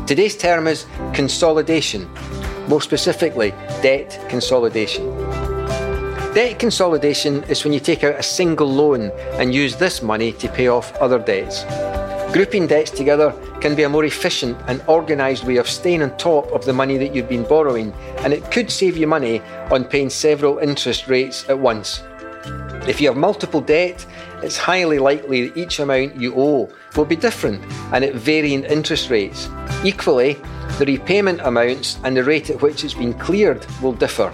Today's 0.05 0.35
term 0.35 0.67
is 0.67 0.87
consolidation, 1.13 2.09
more 2.67 2.81
specifically, 2.81 3.51
debt 3.81 4.19
consolidation. 4.27 5.20
Debt 6.33 6.59
consolidation 6.59 7.43
is 7.49 7.65
when 7.65 7.73
you 7.73 7.79
take 7.81 8.05
out 8.05 8.15
a 8.15 8.23
single 8.23 8.71
loan 8.71 9.11
and 9.33 9.53
use 9.53 9.75
this 9.75 10.01
money 10.01 10.31
to 10.31 10.47
pay 10.47 10.69
off 10.69 10.95
other 11.01 11.19
debts. 11.19 11.65
Grouping 12.31 12.67
debts 12.67 12.89
together 12.89 13.33
can 13.59 13.75
be 13.75 13.83
a 13.83 13.89
more 13.89 14.05
efficient 14.05 14.57
and 14.67 14.81
organised 14.87 15.43
way 15.43 15.57
of 15.57 15.67
staying 15.67 16.01
on 16.01 16.15
top 16.15 16.49
of 16.53 16.63
the 16.63 16.71
money 16.71 16.97
that 16.97 17.13
you've 17.13 17.27
been 17.27 17.43
borrowing, 17.43 17.91
and 18.19 18.31
it 18.31 18.49
could 18.49 18.71
save 18.71 18.95
you 18.95 19.07
money 19.07 19.41
on 19.71 19.83
paying 19.83 20.09
several 20.09 20.57
interest 20.59 21.09
rates 21.09 21.49
at 21.49 21.59
once. 21.59 22.01
If 22.87 23.01
you 23.01 23.09
have 23.09 23.17
multiple 23.17 23.59
debt, 23.59 24.05
it's 24.41 24.57
highly 24.57 24.99
likely 24.99 25.49
that 25.49 25.57
each 25.57 25.79
amount 25.79 26.15
you 26.15 26.33
owe 26.37 26.69
will 26.95 27.03
be 27.03 27.17
different 27.17 27.61
and 27.91 28.05
at 28.05 28.15
varying 28.15 28.63
interest 28.63 29.09
rates. 29.09 29.49
Equally, 29.83 30.37
the 30.79 30.85
repayment 30.85 31.41
amounts 31.41 31.99
and 32.05 32.15
the 32.15 32.23
rate 32.23 32.49
at 32.49 32.61
which 32.61 32.85
it's 32.85 32.93
been 32.93 33.13
cleared 33.15 33.65
will 33.81 33.91
differ. 33.91 34.31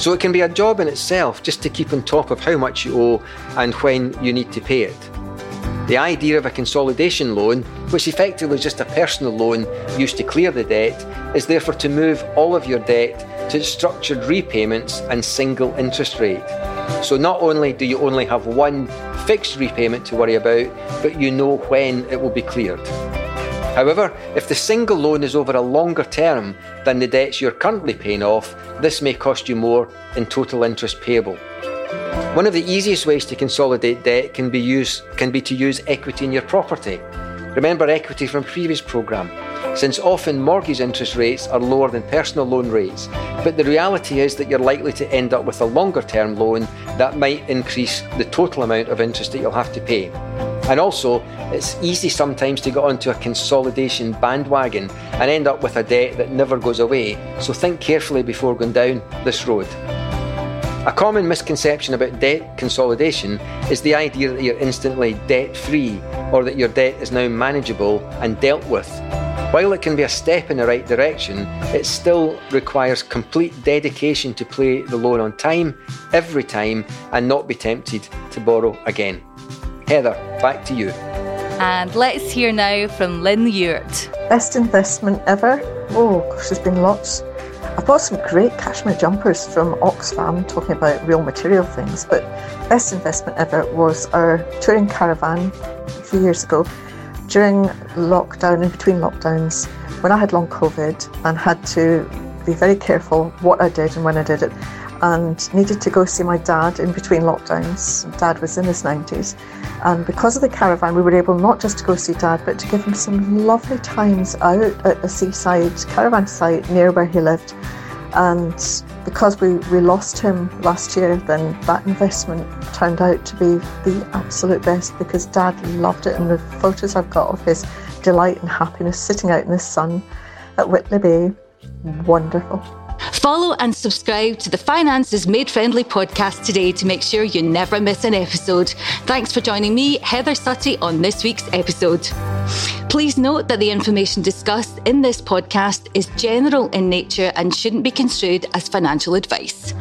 So 0.00 0.14
it 0.14 0.20
can 0.20 0.32
be 0.32 0.40
a 0.40 0.48
job 0.48 0.80
in 0.80 0.88
itself 0.88 1.42
just 1.42 1.62
to 1.62 1.68
keep 1.68 1.92
on 1.92 2.02
top 2.02 2.30
of 2.30 2.40
how 2.40 2.56
much 2.56 2.86
you 2.86 2.98
owe 2.98 3.22
and 3.58 3.74
when 3.74 4.14
you 4.24 4.32
need 4.32 4.50
to 4.52 4.60
pay 4.62 4.84
it. 4.84 4.98
The 5.88 5.98
idea 5.98 6.38
of 6.38 6.46
a 6.46 6.50
consolidation 6.50 7.34
loan, 7.34 7.64
which 7.90 8.08
effectively 8.08 8.56
is 8.56 8.62
just 8.62 8.80
a 8.80 8.86
personal 8.86 9.36
loan 9.36 9.66
used 9.98 10.16
to 10.16 10.22
clear 10.22 10.52
the 10.52 10.64
debt, 10.64 11.04
is 11.36 11.44
therefore 11.44 11.74
to 11.74 11.90
move 11.90 12.24
all 12.34 12.56
of 12.56 12.66
your 12.66 12.78
debt 12.78 13.50
to 13.50 13.62
structured 13.62 14.24
repayments 14.24 15.00
and 15.10 15.22
single 15.22 15.74
interest 15.74 16.18
rate. 16.18 16.48
So 17.04 17.18
not 17.18 17.42
only 17.42 17.74
do 17.74 17.84
you 17.84 17.98
only 17.98 18.24
have 18.24 18.46
one 18.46 18.86
fixed 19.26 19.58
repayment 19.58 20.06
to 20.06 20.16
worry 20.16 20.36
about, 20.36 20.74
but 21.02 21.20
you 21.20 21.30
know 21.30 21.58
when 21.68 22.08
it 22.08 22.18
will 22.18 22.30
be 22.30 22.40
cleared. 22.40 22.80
However, 23.74 24.12
if 24.34 24.48
the 24.48 24.54
single 24.54 24.96
loan 24.96 25.22
is 25.22 25.36
over 25.36 25.52
a 25.52 25.60
longer 25.60 26.04
term 26.04 26.56
than 26.84 26.98
the 26.98 27.06
debts 27.06 27.40
you're 27.40 27.52
currently 27.52 27.94
paying 27.94 28.22
off, 28.22 28.54
this 28.80 29.00
may 29.00 29.14
cost 29.14 29.48
you 29.48 29.56
more 29.56 29.88
in 30.16 30.26
total 30.26 30.64
interest 30.64 31.00
payable. 31.00 31.36
One 32.34 32.46
of 32.46 32.52
the 32.52 32.64
easiest 32.64 33.06
ways 33.06 33.24
to 33.26 33.36
consolidate 33.36 34.02
debt 34.02 34.34
can 34.34 34.50
be, 34.50 34.60
use, 34.60 35.02
can 35.16 35.30
be 35.30 35.40
to 35.42 35.54
use 35.54 35.80
equity 35.86 36.24
in 36.24 36.32
your 36.32 36.42
property. 36.42 37.00
Remember 37.54 37.88
equity 37.88 38.26
from 38.26 38.44
previous 38.44 38.80
programme, 38.80 39.30
since 39.76 39.98
often 39.98 40.40
mortgage 40.40 40.80
interest 40.80 41.16
rates 41.16 41.48
are 41.48 41.58
lower 41.58 41.90
than 41.90 42.02
personal 42.04 42.46
loan 42.46 42.68
rates, 42.70 43.08
but 43.44 43.56
the 43.56 43.64
reality 43.64 44.20
is 44.20 44.36
that 44.36 44.48
you're 44.48 44.58
likely 44.58 44.92
to 44.92 45.12
end 45.12 45.32
up 45.32 45.44
with 45.44 45.60
a 45.60 45.64
longer 45.64 46.02
term 46.02 46.36
loan 46.36 46.68
that 46.98 47.16
might 47.16 47.48
increase 47.48 48.02
the 48.18 48.24
total 48.26 48.62
amount 48.62 48.88
of 48.88 49.00
interest 49.00 49.32
that 49.32 49.38
you'll 49.38 49.50
have 49.50 49.72
to 49.72 49.80
pay. 49.80 50.10
And 50.68 50.78
also, 50.78 51.22
it's 51.52 51.76
easy 51.82 52.08
sometimes 52.08 52.60
to 52.62 52.70
get 52.70 52.84
onto 52.84 53.10
a 53.10 53.14
consolidation 53.14 54.12
bandwagon 54.12 54.90
and 55.14 55.30
end 55.30 55.46
up 55.46 55.62
with 55.62 55.76
a 55.76 55.82
debt 55.82 56.16
that 56.16 56.30
never 56.30 56.58
goes 56.58 56.80
away, 56.80 57.16
so 57.40 57.52
think 57.52 57.80
carefully 57.80 58.22
before 58.22 58.54
going 58.54 58.72
down 58.72 59.02
this 59.24 59.46
road. 59.46 59.66
A 60.86 60.92
common 60.96 61.28
misconception 61.28 61.92
about 61.92 62.20
debt 62.20 62.56
consolidation 62.56 63.38
is 63.70 63.82
the 63.82 63.94
idea 63.94 64.32
that 64.32 64.42
you're 64.42 64.58
instantly 64.58 65.12
debt 65.26 65.54
free 65.54 66.00
or 66.32 66.42
that 66.42 66.56
your 66.56 66.68
debt 66.68 66.94
is 67.02 67.12
now 67.12 67.28
manageable 67.28 68.00
and 68.22 68.40
dealt 68.40 68.64
with. 68.66 68.88
While 69.52 69.72
it 69.72 69.82
can 69.82 69.96
be 69.96 70.04
a 70.04 70.08
step 70.08 70.50
in 70.50 70.58
the 70.58 70.66
right 70.66 70.86
direction, 70.86 71.40
it 71.74 71.84
still 71.84 72.38
requires 72.50 73.02
complete 73.02 73.52
dedication 73.64 74.32
to 74.34 74.44
pay 74.44 74.82
the 74.82 74.96
loan 74.96 75.20
on 75.20 75.36
time, 75.36 75.76
every 76.12 76.44
time, 76.44 76.86
and 77.12 77.26
not 77.26 77.48
be 77.48 77.56
tempted 77.56 78.08
to 78.30 78.40
borrow 78.40 78.78
again. 78.86 79.20
Heather, 79.90 80.12
back 80.40 80.64
to 80.66 80.72
you. 80.72 80.90
And 81.58 81.92
let's 81.96 82.30
hear 82.30 82.52
now 82.52 82.86
from 82.86 83.24
Lynne 83.24 83.48
Ewart. 83.48 84.08
Best 84.28 84.54
investment 84.54 85.20
ever? 85.26 85.60
Oh, 85.90 86.20
gosh, 86.30 86.48
there's 86.48 86.62
been 86.62 86.80
lots. 86.80 87.22
I 87.76 87.82
bought 87.84 88.00
some 88.00 88.24
great 88.28 88.56
cashmere 88.56 88.96
jumpers 88.96 89.52
from 89.52 89.74
Oxfam 89.80 90.46
talking 90.46 90.76
about 90.76 91.04
real 91.08 91.24
material 91.24 91.64
things, 91.64 92.04
but 92.04 92.22
best 92.68 92.92
investment 92.92 93.36
ever 93.36 93.66
was 93.74 94.06
our 94.10 94.38
touring 94.60 94.86
caravan 94.86 95.50
a 95.56 95.88
few 95.90 96.20
years 96.20 96.44
ago 96.44 96.64
during 97.26 97.64
lockdown, 97.96 98.62
in 98.62 98.70
between 98.70 98.98
lockdowns, 98.98 99.66
when 100.04 100.12
I 100.12 100.18
had 100.18 100.32
long 100.32 100.46
COVID 100.46 101.26
and 101.26 101.36
had 101.36 101.66
to 101.74 102.08
be 102.46 102.52
very 102.52 102.76
careful 102.76 103.30
what 103.40 103.60
I 103.60 103.68
did 103.68 103.96
and 103.96 104.04
when 104.04 104.16
I 104.16 104.22
did 104.22 104.44
it 104.44 104.52
and 105.02 105.52
needed 105.54 105.80
to 105.80 105.90
go 105.90 106.04
see 106.04 106.22
my 106.22 106.36
dad 106.36 106.78
in 106.78 106.92
between 106.92 107.22
lockdowns. 107.22 108.04
Dad 108.18 108.40
was 108.40 108.58
in 108.58 108.64
his 108.64 108.82
90s. 108.82 109.36
And 109.84 110.04
because 110.04 110.36
of 110.36 110.42
the 110.42 110.48
caravan, 110.48 110.94
we 110.94 111.02
were 111.02 111.16
able 111.16 111.38
not 111.38 111.60
just 111.60 111.78
to 111.78 111.84
go 111.84 111.96
see 111.96 112.12
dad, 112.14 112.42
but 112.44 112.58
to 112.58 112.68
give 112.68 112.84
him 112.84 112.94
some 112.94 113.46
lovely 113.46 113.78
times 113.78 114.34
out 114.36 114.86
at 114.86 115.02
a 115.04 115.08
seaside 115.08 115.76
caravan 115.88 116.26
site 116.26 116.68
near 116.70 116.92
where 116.92 117.06
he 117.06 117.20
lived. 117.20 117.54
And 118.12 118.54
because 119.04 119.40
we, 119.40 119.54
we 119.70 119.80
lost 119.80 120.18
him 120.18 120.50
last 120.62 120.96
year, 120.96 121.16
then 121.16 121.58
that 121.62 121.86
investment 121.86 122.46
turned 122.74 123.00
out 123.00 123.24
to 123.24 123.36
be 123.36 123.64
the 123.84 124.08
absolute 124.12 124.62
best 124.62 124.98
because 124.98 125.26
dad 125.26 125.58
loved 125.76 126.06
it. 126.06 126.16
And 126.16 126.30
the 126.30 126.38
photos 126.60 126.96
I've 126.96 127.08
got 127.08 127.28
of 127.28 127.42
his 127.44 127.64
delight 128.02 128.38
and 128.40 128.48
happiness 128.48 128.98
sitting 128.98 129.30
out 129.30 129.44
in 129.44 129.50
the 129.50 129.58
sun 129.58 130.02
at 130.58 130.68
Whitley 130.68 130.98
Bay, 130.98 131.32
wonderful. 132.04 132.79
Follow 133.12 133.54
and 133.58 133.74
subscribe 133.74 134.38
to 134.38 134.50
the 134.50 134.58
Finances 134.58 135.26
Made 135.26 135.50
Friendly 135.50 135.84
podcast 135.84 136.44
today 136.44 136.72
to 136.72 136.86
make 136.86 137.02
sure 137.02 137.24
you 137.24 137.42
never 137.42 137.80
miss 137.80 138.04
an 138.04 138.14
episode. 138.14 138.70
Thanks 139.06 139.32
for 139.32 139.40
joining 139.40 139.74
me, 139.74 139.98
Heather 139.98 140.32
Suttie, 140.32 140.78
on 140.80 141.02
this 141.02 141.24
week's 141.24 141.48
episode. 141.52 142.02
Please 142.88 143.18
note 143.18 143.48
that 143.48 143.60
the 143.60 143.70
information 143.70 144.22
discussed 144.22 144.80
in 144.84 145.02
this 145.02 145.20
podcast 145.20 145.88
is 145.94 146.06
general 146.16 146.68
in 146.70 146.88
nature 146.88 147.32
and 147.36 147.54
shouldn't 147.54 147.84
be 147.84 147.90
construed 147.90 148.46
as 148.54 148.68
financial 148.68 149.14
advice. 149.14 149.74